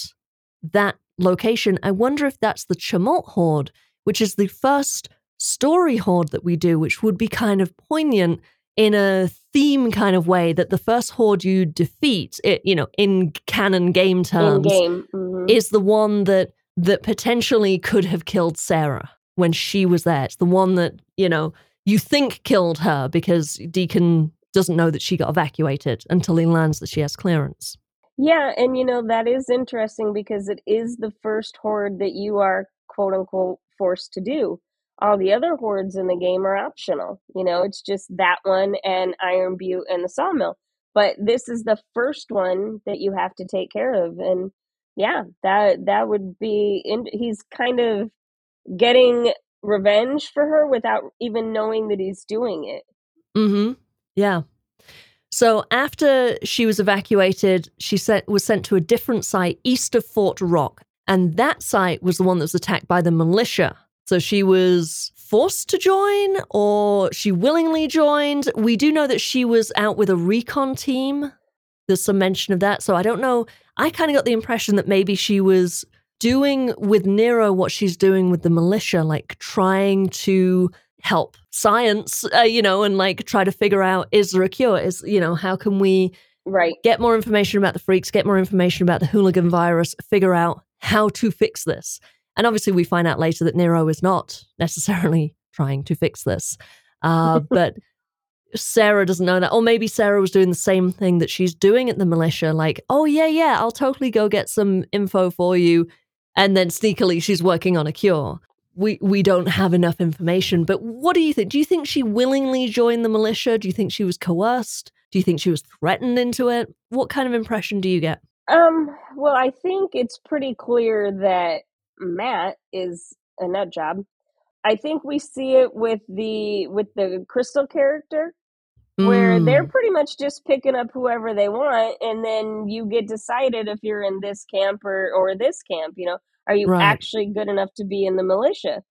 that 0.64 0.96
location, 1.18 1.78
I 1.84 1.92
wonder 1.92 2.26
if 2.26 2.40
that's 2.40 2.66
the 2.66 2.76
Chemult 2.76 3.26
horde, 3.30 3.72
which 4.04 4.22
is 4.22 4.36
the 4.36 4.48
first 4.48 5.10
story 5.42 5.98
horde 5.98 6.30
that 6.30 6.44
we 6.44 6.56
do, 6.56 6.78
which 6.78 7.02
would 7.02 7.18
be 7.18 7.28
kind 7.28 7.62
of 7.62 7.76
poignant 7.78 8.40
in 8.78 8.94
a 8.94 9.30
theme 9.54 9.92
kind 9.92 10.16
of 10.16 10.28
way 10.28 10.54
that 10.54 10.70
the 10.70 10.78
first 10.78 11.12
horde 11.12 11.44
you 11.44 11.66
defeat, 11.66 12.40
it, 12.44 12.62
you 12.64 12.76
know, 12.76 12.88
in 12.98 13.32
canon 13.48 13.92
game 13.92 14.24
terms, 14.24 14.68
game. 14.68 15.08
Mhm. 15.14 15.50
is 15.50 15.70
the 15.70 15.80
one 15.80 16.24
that 16.26 16.54
that 16.78 17.04
potentially 17.04 17.78
could 17.78 18.06
have 18.06 18.24
killed 18.26 18.58
Sarah 18.58 19.10
when 19.36 19.52
she 19.52 19.86
was 19.86 20.04
there. 20.04 20.24
It's 20.24 20.38
the 20.38 20.46
one 20.46 20.76
that, 20.76 20.94
you 21.18 21.28
know, 21.28 21.54
you 21.86 22.00
think 22.00 22.42
killed 22.44 22.78
her 22.80 23.10
because 23.10 23.56
Deacon 23.70 24.32
doesn't 24.54 24.78
know 24.78 24.90
that 24.90 25.02
she 25.02 25.18
got 25.18 25.30
evacuated 25.30 26.04
until 26.10 26.38
he 26.38 26.46
learns 26.46 26.80
that 26.80 26.90
she 26.90 27.02
has 27.02 27.16
clearance. 27.16 27.78
Yeah, 28.18 28.54
and 28.56 28.78
you 28.78 28.86
know 28.86 29.02
that 29.08 29.28
is 29.28 29.50
interesting 29.50 30.14
because 30.14 30.48
it 30.48 30.62
is 30.66 30.98
the 30.98 31.12
first 31.22 31.58
horde 31.58 32.00
that 32.00 32.14
you 32.14 32.38
are 32.38 32.68
quote 32.88 33.14
unquote 33.14 33.60
forced 33.78 34.14
to 34.14 34.22
do. 34.22 34.60
All 35.02 35.18
the 35.18 35.34
other 35.34 35.56
hordes 35.56 35.96
in 35.96 36.08
the 36.08 36.16
game 36.16 36.46
are 36.46 36.56
optional. 36.56 37.22
You 37.36 37.44
know, 37.44 37.64
it's 37.64 37.82
just 37.82 38.16
that 38.18 38.38
one 38.44 38.76
and 38.84 39.16
Iron 39.22 39.58
Butte 39.58 39.88
and 39.90 40.04
the 40.04 40.10
sawmill. 40.10 40.58
But 40.94 41.16
this 41.18 41.48
is 41.50 41.64
the 41.64 41.78
first 41.94 42.28
one 42.30 42.82
that 42.86 43.00
you 43.00 43.14
have 43.14 43.34
to 43.36 43.46
take 43.46 43.72
care 43.72 44.06
of, 44.06 44.20
and 44.20 44.52
yeah, 44.96 45.24
that 45.42 45.86
that 45.86 46.08
would 46.08 46.38
be. 46.38 46.82
In, 46.86 47.06
he's 47.12 47.42
kind 47.56 47.80
of 47.80 48.12
getting 48.78 49.34
revenge 49.64 50.32
for 50.34 50.46
her 50.46 50.68
without 50.68 51.04
even 51.20 51.54
knowing 51.54 51.88
that 51.88 52.00
he's 52.00 52.26
doing 52.26 52.66
it. 52.66 52.84
Mm-hmm. 53.38 53.74
Yeah. 54.16 54.42
So 55.32 55.64
after 55.72 56.38
she 56.44 56.66
was 56.66 56.80
evacuated, 56.80 57.72
she 57.78 57.96
sent, 57.98 58.28
was 58.28 58.44
sent 58.44 58.66
to 58.66 58.76
a 58.76 58.82
different 58.82 59.24
site 59.24 59.60
east 59.64 59.96
of 59.96 60.06
Fort 60.06 60.42
Rock. 60.42 60.82
And 61.08 61.38
that 61.38 61.64
site 61.64 62.04
was 62.04 62.18
the 62.18 62.24
one 62.24 62.40
that 62.40 62.44
was 62.44 62.56
attacked 62.56 62.88
by 62.88 63.02
the 63.02 63.12
militia. 63.12 63.78
So 64.06 64.20
she 64.20 64.44
was 64.44 65.12
forced 65.16 65.70
to 65.70 65.78
join 65.78 66.38
or 66.50 67.12
she 67.14 67.32
willingly 67.32 67.88
joined. 67.88 68.52
We 68.56 68.76
do 68.76 68.92
know 68.92 69.08
that 69.08 69.22
she 69.22 69.46
was 69.46 69.72
out 69.78 69.98
with 69.98 70.10
a 70.10 70.16
recon 70.16 70.76
team. 70.76 71.32
There's 71.88 72.04
some 72.04 72.18
mention 72.18 72.54
of 72.54 72.60
that. 72.60 72.84
So 72.84 72.96
I 72.96 73.02
don't 73.02 73.22
know. 73.22 73.46
I 73.78 73.90
kind 73.90 74.12
of 74.12 74.16
got 74.16 74.26
the 74.26 74.34
impression 74.34 74.76
that 74.76 74.88
maybe 74.88 75.16
she 75.16 75.40
was 75.40 75.86
doing 76.20 76.74
with 76.78 77.06
Nero 77.06 77.52
what 77.54 77.72
she's 77.72 77.96
doing 77.98 78.30
with 78.30 78.44
the 78.44 78.50
militia, 78.50 79.04
like 79.04 79.38
trying 79.40 80.10
to 80.10 80.70
help 81.02 81.36
science, 81.50 82.26
uh, 82.36 82.42
you 82.42 82.62
know, 82.62 82.84
and 82.84 82.98
like 82.98 83.26
try 83.26 83.44
to 83.44 83.52
figure 83.52 83.82
out 83.82 84.08
is 84.12 84.32
there 84.32 84.44
a 84.44 84.50
cure? 84.50 84.78
Is, 84.78 85.02
you 85.06 85.20
know, 85.20 85.36
how 85.36 85.56
can 85.56 85.80
we 85.80 86.14
Right. 86.46 86.74
get 86.84 87.00
more 87.00 87.16
information 87.16 87.60
about 87.60 87.74
the 87.74 87.80
freaks, 87.80 88.10
get 88.10 88.26
more 88.26 88.38
information 88.38 88.84
about 88.84 89.00
the 89.00 89.06
hooligan 89.06 89.50
virus, 89.50 89.96
figure 90.10 90.34
out 90.34 90.64
how 90.80 91.10
to 91.10 91.30
fix 91.32 91.64
this? 91.66 92.00
And 92.38 92.48
obviously, 92.48 92.74
we 92.74 92.84
find 92.84 93.08
out 93.08 93.20
later 93.20 93.44
that 93.46 93.56
Nero 93.56 93.88
is 93.88 94.02
not 94.02 94.44
necessarily 94.58 95.36
trying 95.54 95.84
to 95.86 95.96
fix 95.96 96.24
this. 96.24 96.58
Uh, 97.02 97.40
but 97.50 97.76
Sarah 98.56 99.06
doesn't 99.06 99.26
know 99.26 99.40
that. 99.40 99.52
Or 99.52 99.62
maybe 99.62 99.88
Sarah 99.88 100.22
was 100.22 100.32
doing 100.32 100.50
the 100.50 100.56
same 100.56 100.92
thing 100.92 101.20
that 101.20 101.30
she's 101.30 101.54
doing 101.54 101.90
at 101.90 101.98
the 101.98 102.06
militia, 102.06 102.54
like, 102.54 102.82
oh, 102.90 103.06
yeah, 103.06 103.28
yeah, 103.28 103.58
I'll 103.60 103.72
totally 103.72 104.12
go 104.12 104.30
get 104.30 104.50
some 104.50 104.86
info 104.92 105.30
for 105.30 105.58
you. 105.58 105.88
And 106.36 106.56
then 106.56 106.70
sneakily, 106.70 107.22
she's 107.22 107.44
working 107.44 107.78
on 107.78 107.88
a 107.88 107.92
cure. 107.92 108.40
We, 108.74 108.98
we 109.02 109.22
don't 109.22 109.48
have 109.48 109.74
enough 109.74 110.00
information. 110.00 110.64
But 110.64 110.82
what 110.82 111.14
do 111.14 111.22
you 111.22 111.34
think? 111.34 111.50
Do 111.50 111.60
you 111.60 111.66
think 111.66 111.86
she 111.88 112.04
willingly 112.04 112.70
joined 112.70 113.04
the 113.04 113.10
militia? 113.10 113.58
Do 113.58 113.68
you 113.68 113.74
think 113.74 113.92
she 113.92 114.06
was 114.06 114.18
coerced? 114.18 114.92
Do 115.12 115.20
you 115.20 115.24
think 115.24 115.42
she 115.42 115.50
was 115.50 115.64
threatened 115.80 116.18
into 116.18 116.48
it? 116.48 116.74
What 116.90 117.10
kind 117.10 117.28
of 117.28 117.34
impression 117.34 117.82
do 117.82 117.90
you 117.90 118.00
get? 118.00 118.22
Um, 118.48 118.96
well, 119.16 119.36
I 119.36 119.52
think 119.62 119.92
it's 119.94 120.18
pretty 120.18 120.56
clear 120.56 121.12
that 121.12 121.64
Matt 122.02 122.58
is 122.74 123.16
a 123.40 123.48
nut 123.48 123.72
job. 123.72 124.00
I 124.66 124.76
think 124.76 125.04
we 125.04 125.20
see 125.20 125.56
it 125.56 125.74
with 125.76 126.02
the 126.10 126.68
with 126.68 126.88
the 126.96 127.26
Crystal 127.30 127.68
character 127.68 128.34
where 129.02 129.40
they're 129.44 129.66
Mm, 129.66 129.70
pretty 129.70 129.90
much 129.92 130.18
just 130.20 130.46
picking 130.46 130.76
up 130.76 130.88
whoever 130.94 131.34
they 131.34 131.50
want 131.50 131.98
and 132.02 132.24
then 132.26 132.68
you 132.70 132.86
get 132.86 133.08
decided 133.08 133.68
if 133.68 133.80
you're 133.84 134.04
in 134.04 134.20
this 134.22 134.46
camp 134.54 134.84
or 134.86 135.12
or 135.16 135.36
this 135.36 135.62
camp, 135.64 135.96
you 135.98 136.06
know. 136.08 136.18
Are 136.48 136.56
you 136.56 136.72
Right. 136.72 136.82
actually 136.82 137.28
good 137.34 137.50
enough 137.50 137.70
to 137.78 137.86
be 137.86 138.06
in 138.06 138.18
the 138.18 138.24
militia? 138.24 138.84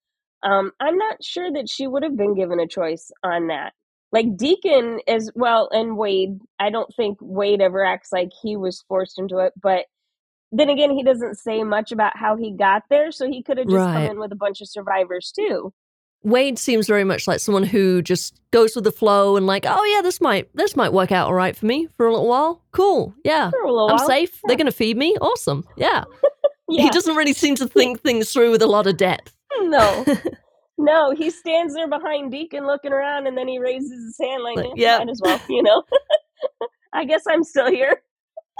Um, 0.42 0.72
I'm 0.80 0.96
not 0.98 1.22
sure 1.22 1.52
that 1.52 1.68
she 1.68 1.86
would 1.86 2.02
have 2.04 2.16
been 2.16 2.34
given 2.34 2.60
a 2.60 2.68
choice 2.68 3.10
on 3.24 3.48
that. 3.48 3.74
Like 4.12 4.36
Deacon 4.36 5.00
as 5.08 5.30
well 5.34 5.68
and 5.72 5.96
Wade, 5.98 6.38
I 6.60 6.70
don't 6.70 6.92
think 6.96 7.18
Wade 7.20 7.60
ever 7.60 7.84
acts 7.84 8.10
like 8.12 8.30
he 8.42 8.56
was 8.56 8.84
forced 8.88 9.18
into 9.18 9.38
it, 9.38 9.52
but 9.62 9.86
then 10.52 10.68
again, 10.68 10.90
he 10.90 11.02
doesn't 11.02 11.36
say 11.36 11.62
much 11.64 11.92
about 11.92 12.16
how 12.16 12.36
he 12.36 12.52
got 12.52 12.82
there, 12.90 13.12
so 13.12 13.28
he 13.28 13.42
could 13.42 13.58
have 13.58 13.68
just 13.68 13.76
come 13.84 14.02
in 14.02 14.18
with 14.18 14.32
a 14.32 14.36
bunch 14.36 14.60
of 14.60 14.68
survivors 14.68 15.32
too. 15.34 15.72
Wade 16.22 16.58
seems 16.58 16.86
very 16.86 17.04
much 17.04 17.26
like 17.26 17.40
someone 17.40 17.62
who 17.62 18.02
just 18.02 18.38
goes 18.50 18.74
with 18.74 18.84
the 18.84 18.92
flow 18.92 19.36
and 19.36 19.46
like, 19.46 19.64
oh 19.66 19.84
yeah, 19.84 20.02
this 20.02 20.20
might 20.20 20.54
this 20.54 20.76
might 20.76 20.92
work 20.92 21.10
out 21.12 21.28
all 21.28 21.34
right 21.34 21.56
for 21.56 21.64
me 21.66 21.88
for 21.96 22.06
a 22.06 22.10
little 22.12 22.28
while. 22.28 22.62
Cool, 22.72 23.14
yeah, 23.24 23.48
For 23.50 23.62
a 23.62 23.72
little 23.72 23.88
I'm 23.90 23.96
while. 23.96 24.06
safe. 24.06 24.38
They're 24.44 24.56
gonna 24.56 24.70
feed 24.70 24.96
me. 24.98 25.16
Awesome, 25.20 25.64
yeah. 25.76 26.04
He 26.68 26.88
doesn't 26.90 27.16
really 27.16 27.32
seem 27.32 27.56
to 27.56 27.66
think 27.66 28.00
things 28.00 28.32
through 28.32 28.52
with 28.52 28.62
a 28.62 28.66
lot 28.68 28.86
of 28.86 28.96
depth. 28.96 29.34
No. 29.62 30.04
No, 30.82 31.10
he 31.10 31.28
stands 31.28 31.74
there 31.74 31.88
behind 31.88 32.30
Deacon 32.32 32.66
looking 32.66 32.90
around 32.92 33.26
and 33.26 33.36
then 33.36 33.46
he 33.46 33.58
raises 33.58 33.90
his 34.02 34.16
hand 34.18 34.42
like, 34.42 34.56
Like, 34.56 34.66
"Eh, 34.68 34.72
yep. 34.76 35.00
might 35.00 35.10
as 35.10 35.20
well, 35.22 35.38
you 35.46 35.62
know. 35.62 35.82
I 36.94 37.04
guess 37.04 37.24
I'm 37.28 37.44
still 37.44 37.70
here. 37.70 38.02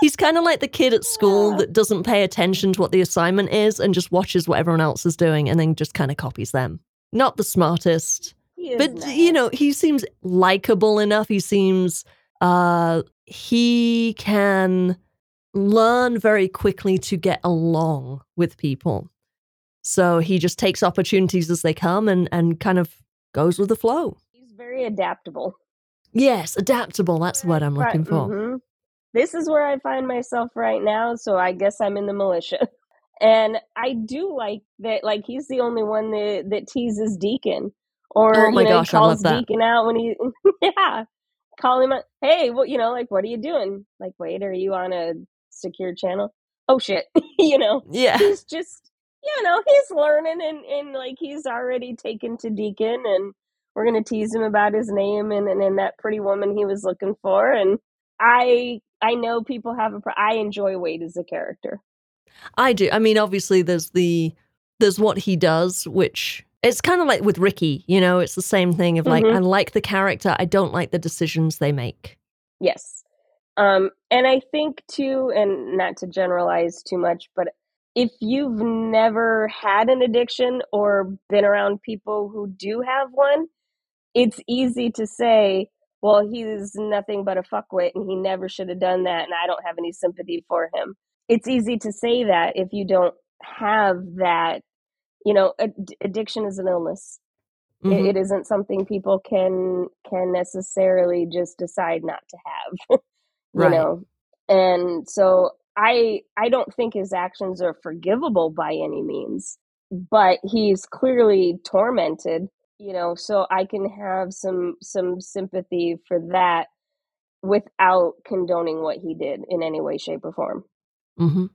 He's 0.01 0.17
kind 0.17 0.39
of 0.39 0.45
like 0.45 0.61
the 0.61 0.69
kid 0.69 0.95
at 0.95 1.05
school 1.05 1.55
that 1.57 1.73
doesn't 1.73 2.05
pay 2.05 2.23
attention 2.23 2.73
to 2.73 2.81
what 2.81 2.91
the 2.93 3.01
assignment 3.03 3.51
is 3.51 3.79
and 3.79 3.93
just 3.93 4.11
watches 4.11 4.49
what 4.49 4.59
everyone 4.59 4.81
else 4.81 5.05
is 5.05 5.17
doing 5.17 5.49
and 5.49 5.61
then 5.61 5.75
just 5.75 5.93
kind 5.95 6.11
of 6.11 6.17
copies 6.17 6.53
them. 6.53 6.81
Not 7.13 7.37
the 7.37 7.45
smartest, 7.45 8.35
but 8.79 8.95
not. 8.95 9.15
you 9.15 9.33
know, 9.33 9.51
he 9.53 9.73
seems 9.73 10.05
likable 10.23 10.99
enough. 10.99 11.29
He 11.29 11.41
seems 11.41 12.05
uh 12.41 13.03
he 13.27 14.15
can 14.17 14.97
learn 15.53 16.19
very 16.19 16.49
quickly 16.49 16.97
to 16.99 17.17
get 17.17 17.41
along 17.45 18.23
with 18.37 18.57
people. 18.57 19.11
So 19.83 20.19
he 20.21 20.39
just 20.39 20.59
takes 20.59 20.83
opportunities 20.83 21.51
as 21.51 21.63
they 21.63 21.75
come 21.75 22.09
and 22.09 22.29
and 22.33 22.59
kind 22.61 22.79
of 22.79 22.95
goes 23.35 23.59
with 23.59 23.69
the 23.69 23.77
flow. 23.77 24.17
he's 24.33 24.53
very 24.53 24.85
adaptable. 24.85 25.57
Yes, 26.13 26.57
adaptable. 26.57 27.19
That's 27.19 27.45
what 27.45 27.63
I'm 27.63 27.75
looking 27.77 28.05
for. 28.05 28.29
Mhm. 28.29 28.61
This 29.15 29.35
is 29.35 29.51
where 29.51 29.67
I 29.67 29.79
find 29.81 30.07
myself 30.09 30.51
right 30.57 30.83
now, 30.83 31.17
so 31.17 31.37
I 31.37 31.53
guess 31.53 31.81
I'm 31.81 31.99
in 31.99 32.07
the 32.07 32.15
militia. 32.15 32.69
And 33.23 33.59
I 33.77 33.93
do 33.97 34.35
like 34.35 34.63
that, 34.79 35.05
like 35.05 35.25
he's 35.27 35.47
the 35.49 35.61
only 35.61 35.83
one 35.83 36.11
that 36.13 36.47
that 36.53 36.69
teases 36.69 37.19
Deacon, 37.19 37.75
or 38.13 38.35
Oh 38.35 38.53
my 38.53 38.65
you 38.65 38.67
know, 38.67 38.79
gosh, 38.79 38.93
he 38.93 38.95
I 38.95 39.01
love 39.01 39.23
calls 39.23 39.25
that. 39.25 39.45
Deacon 39.45 39.63
out 39.63 39.87
when 39.87 39.97
he, 39.97 40.17
yeah, 40.63 41.05
call 41.61 41.83
him. 41.83 41.93
Out, 41.93 42.05
hey, 42.23 42.51
what 42.51 42.69
you 42.71 42.79
know, 42.79 42.93
like 42.93 43.11
what 43.11 43.25
are 43.25 43.29
you 43.29 43.39
doing? 43.39 43.87
Like, 44.01 44.15
wait, 44.19 44.43
are 44.43 44.53
you 44.53 44.75
on 44.75 44.93
a 44.93 45.15
secure 45.51 45.95
channel? 45.95 46.35
Oh 46.69 46.79
shit, 46.79 47.07
you 47.39 47.59
know, 47.59 47.85
Yeah. 47.91 48.19
he's 48.19 48.45
just, 48.45 48.91
you 49.25 49.43
know, 49.45 49.63
he's 49.67 49.91
learning 49.97 50.41
and 50.43 50.65
and 50.65 50.95
like 50.95 51.17
he's 51.19 51.47
already 51.47 51.97
taken 51.97 52.39
to 52.39 52.51
Deacon, 52.51 53.03
and 53.07 53.35
we're 53.75 53.87
gonna 53.87 54.05
tease 54.05 54.35
him 54.35 54.43
about 54.43 54.75
his 54.75 54.91
name 54.91 55.33
and 55.33 55.49
and, 55.49 55.63
and 55.63 55.79
that 55.79 55.99
pretty 55.99 56.21
woman 56.21 56.57
he 56.57 56.65
was 56.67 56.85
looking 56.85 57.17
for, 57.23 57.53
and 57.53 57.79
I 58.21 58.81
I 59.03 59.15
know 59.15 59.43
people 59.43 59.75
have 59.75 59.95
a. 59.95 60.01
Pro- 60.01 60.13
I 60.17 60.35
enjoy 60.35 60.77
Wade 60.79 61.03
as 61.03 61.17
a 61.17 61.25
character. 61.25 61.81
I 62.57 62.73
do. 62.73 62.89
I 62.93 62.99
mean, 62.99 63.19
obviously, 63.19 63.63
there's 63.63 63.91
the 63.91 64.33
there's 64.79 64.99
what 64.99 65.19
he 65.19 65.37
does, 65.37 65.87
which 65.87 66.45
it's 66.63 66.81
kind 66.81 67.01
of 67.01 67.07
like 67.07 67.23
with 67.23 67.39
Rikki. 67.39 67.85
You 67.87 68.01
know, 68.01 68.19
it's 68.19 68.35
the 68.35 68.43
same 68.43 68.73
thing 68.73 68.99
of 68.99 69.07
like 69.07 69.25
Mhm. 69.25 69.35
I 69.35 69.39
like 69.39 69.73
the 69.73 69.81
character, 69.81 70.37
I 70.39 70.45
don't 70.45 70.73
like 70.73 70.91
the 70.91 70.99
decisions 70.99 71.59
they 71.59 71.73
make. 71.73 72.19
Yes. 72.61 73.05
Um, 73.57 73.91
and 74.11 74.27
I 74.27 74.41
think 74.53 74.83
too, 74.89 75.33
and 75.35 75.77
not 75.77 75.97
to 75.99 76.07
generalize 76.07 76.83
too 76.83 76.97
much, 76.99 77.29
but 77.37 77.49
if 77.95 78.11
you've 78.21 78.61
never 78.61 79.49
had 79.49 79.89
an 79.89 80.01
addiction 80.01 80.63
or 80.73 81.13
been 81.29 81.45
around 81.45 81.83
people 81.83 82.29
who 82.29 82.47
do 82.47 82.81
have 82.81 83.09
one, 83.13 83.47
it's 84.15 84.41
easy 84.47 84.91
to 84.93 85.07
say, 85.07 85.69
well, 86.03 86.29
he's 86.29 86.73
nothing 86.77 87.25
but 87.25 87.39
a 87.39 87.43
fuckwit 87.43 87.93
and 87.95 88.09
he 88.09 88.17
never 88.17 88.49
should 88.49 88.69
have 88.71 88.81
done 88.81 89.05
that, 89.05 89.25
and 89.25 89.35
I 89.35 89.47
don't 89.47 89.65
have 89.67 89.77
any 89.79 89.93
sympathy 89.93 90.45
for 90.49 90.71
him. 90.75 90.95
It's 91.29 91.49
easy 91.49 91.79
to 91.79 91.93
say 91.93 92.25
that 92.25 92.55
if 92.57 92.69
you 92.73 92.87
don't 92.87 93.15
have 93.43 93.97
that, 94.17 94.63
you 95.27 95.35
know, 95.35 95.55
ad- 95.61 95.75
addiction 96.03 96.47
is 96.47 96.59
an 96.59 96.69
illness. 96.69 97.21
It, 97.91 98.05
Mhm. 98.05 98.17
it 98.17 98.19
isn't 98.19 98.47
something 98.47 98.87
people 98.87 99.21
can 99.21 99.89
can 100.11 100.33
necessarily 100.33 101.27
just 101.33 101.59
decide 101.59 102.05
not 102.05 102.23
to 102.31 102.39
have 102.47 103.01
you 103.55 103.69
Right. 103.69 103.71
know 103.71 104.03
and 104.49 105.09
so 105.09 105.51
i 105.77 106.21
i 106.39 106.49
don't 106.51 106.75
think 106.75 106.95
his 106.95 107.13
actions 107.13 107.63
are 107.63 107.77
forgivable 107.83 108.51
by 108.51 108.73
any 108.73 109.03
means 109.03 109.59
but 110.11 110.39
he's 110.45 110.87
clearly 110.87 111.59
tormented 111.65 112.49
you 112.81 112.93
know 112.93 113.15
so 113.15 113.47
i 113.51 113.65
can 113.65 113.89
have 113.89 114.33
some 114.33 114.75
some 114.81 115.21
sympathy 115.21 115.97
for 116.09 116.19
that 116.33 116.67
without 117.43 118.15
condoning 118.27 118.83
what 118.83 118.97
he 118.97 119.15
did 119.15 119.41
in 119.49 119.63
any 119.63 119.81
way 119.81 119.97
shape 119.99 120.25
or 120.25 120.33
form 120.33 120.65
hmm 121.19 121.47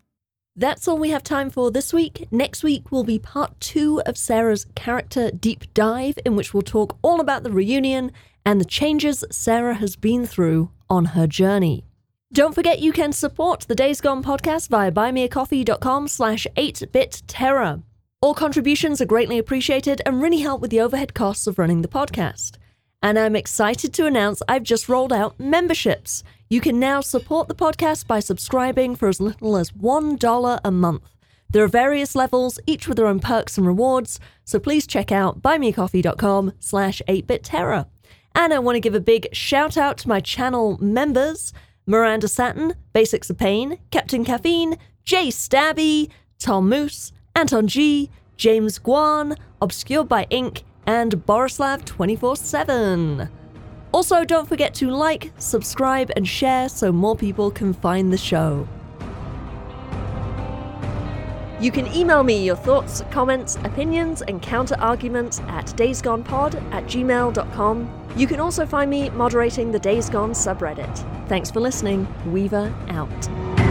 That's 0.56 0.88
all 0.88 0.98
we 0.98 1.10
have 1.10 1.24
time 1.24 1.50
for 1.50 1.70
this 1.70 1.92
week. 1.92 2.28
Next 2.32 2.64
week 2.64 2.90
will 2.90 3.04
be 3.04 3.20
part 3.20 3.60
two 3.60 4.02
of 4.06 4.18
Sarah's 4.18 4.66
character 4.74 5.30
deep 5.30 5.62
dive, 5.74 6.18
in 6.26 6.38
which 6.38 6.54
we'll 6.54 6.64
talk 6.78 6.98
all 7.02 7.20
about 7.20 7.44
the 7.44 7.52
reunion 7.52 8.12
and 8.46 8.62
the 8.62 8.66
changes 8.80 9.26
Sarah 9.32 9.76
has 9.76 9.98
been 9.98 10.26
through 10.26 10.70
on 10.90 11.06
her 11.16 11.28
journey. 11.28 11.84
Don't 12.32 12.56
forget 12.56 12.80
you 12.80 12.94
can 12.94 13.12
support 13.12 13.66
the 13.68 13.76
Days 13.76 14.00
Gone 14.00 14.24
podcast 14.24 14.70
via 14.70 14.92
buymeacoffee.com 14.92 16.08
slash 16.08 16.48
8bitterror. 16.56 17.84
All 18.26 18.34
contributions 18.34 19.02
are 19.02 19.06
greatly 19.06 19.38
appreciated 19.38 20.02
and 20.04 20.20
really 20.20 20.40
help 20.40 20.60
with 20.60 20.72
the 20.72 20.82
overhead 20.82 21.14
costs 21.14 21.46
of 21.46 21.60
running 21.60 21.84
the 21.84 21.88
podcast. 21.88 22.58
And 23.04 23.20
I'm 23.20 23.36
excited 23.36 23.94
to 23.94 24.08
announce 24.08 24.42
I've 24.48 24.64
just 24.64 24.90
rolled 24.90 25.14
out 25.14 25.40
memberships. 25.40 26.24
You 26.50 26.60
can 26.60 26.80
now 26.80 27.02
support 27.02 27.48
the 27.48 27.54
podcast 27.54 28.08
by 28.08 28.20
subscribing 28.20 28.96
for 28.96 29.10
as 29.10 29.22
little 29.22 29.56
as 29.56 29.70
$1 29.74 30.60
a 30.64 30.72
month. 30.72 31.04
There 31.52 31.64
are 31.64 31.68
various 31.68 32.16
levels, 32.16 32.60
each 32.66 32.88
with 32.88 32.98
their 32.98 33.06
own 33.06 33.20
perks 33.20 33.60
and 33.60 33.68
rewards, 33.68 34.20
so 34.44 34.58
please 34.58 34.88
check 34.88 35.12
out 35.12 35.44
buymeacoffee.com 35.44 36.54
slash 36.60 37.04
8bitterror. 37.08 37.86
And 38.34 38.56
I 38.56 38.58
want 38.58 38.76
to 38.76 38.80
give 38.80 38.96
a 38.96 39.00
big 39.00 39.28
shout 39.34 39.78
out 39.78 40.00
to 40.00 40.10
my 40.10 40.20
channel 40.20 40.80
members, 40.82 41.54
Miranda 41.86 42.28
Satin, 42.28 42.74
Basics 42.92 43.30
of 43.30 43.38
Pain, 43.38 43.78
Captain 43.92 44.26
Caffeine, 44.26 44.80
Jay 45.04 45.28
Stabby, 45.28 46.10
Tom 46.40 46.68
Moose, 46.68 47.12
Anton 47.36 47.68
G, 47.68 48.10
James 48.38 48.80
Guan, 48.80 49.38
Obscured 49.62 50.08
by 50.08 50.26
Ink, 50.30 50.64
and 50.88 51.26
Borislav 51.26 51.84
24 51.84 52.38
7. 52.38 53.30
Also, 53.92 54.26
don't 54.26 54.48
forget 54.48 54.74
to 54.76 54.90
like, 54.90 55.32
subscribe, 55.38 56.12
and 56.16 56.28
share 56.28 56.70
so 56.70 56.92
more 56.92 57.16
people 57.16 57.52
can 57.52 57.74
find 57.74 58.12
the 58.12 58.18
show. 58.18 58.68
You 61.60 61.72
can 61.72 61.88
email 61.94 62.22
me 62.22 62.44
your 62.44 62.58
thoughts, 62.58 63.04
comments, 63.12 63.56
opinions, 63.64 64.22
and 64.22 64.42
counter 64.42 64.76
arguments 64.80 65.40
at 65.48 65.66
daysgonepod 65.68 66.56
at 66.74 66.84
gmail.com. 66.86 68.08
You 68.18 68.28
can 68.28 68.40
also 68.40 68.66
find 68.66 68.90
me 68.90 69.10
moderating 69.12 69.72
the 69.72 69.80
Days 69.80 70.10
Gone 70.10 70.32
subreddit. 70.32 71.28
Thanks 71.30 71.50
for 71.50 71.62
listening. 71.62 72.08
Weaver 72.32 72.74
out. 72.90 73.65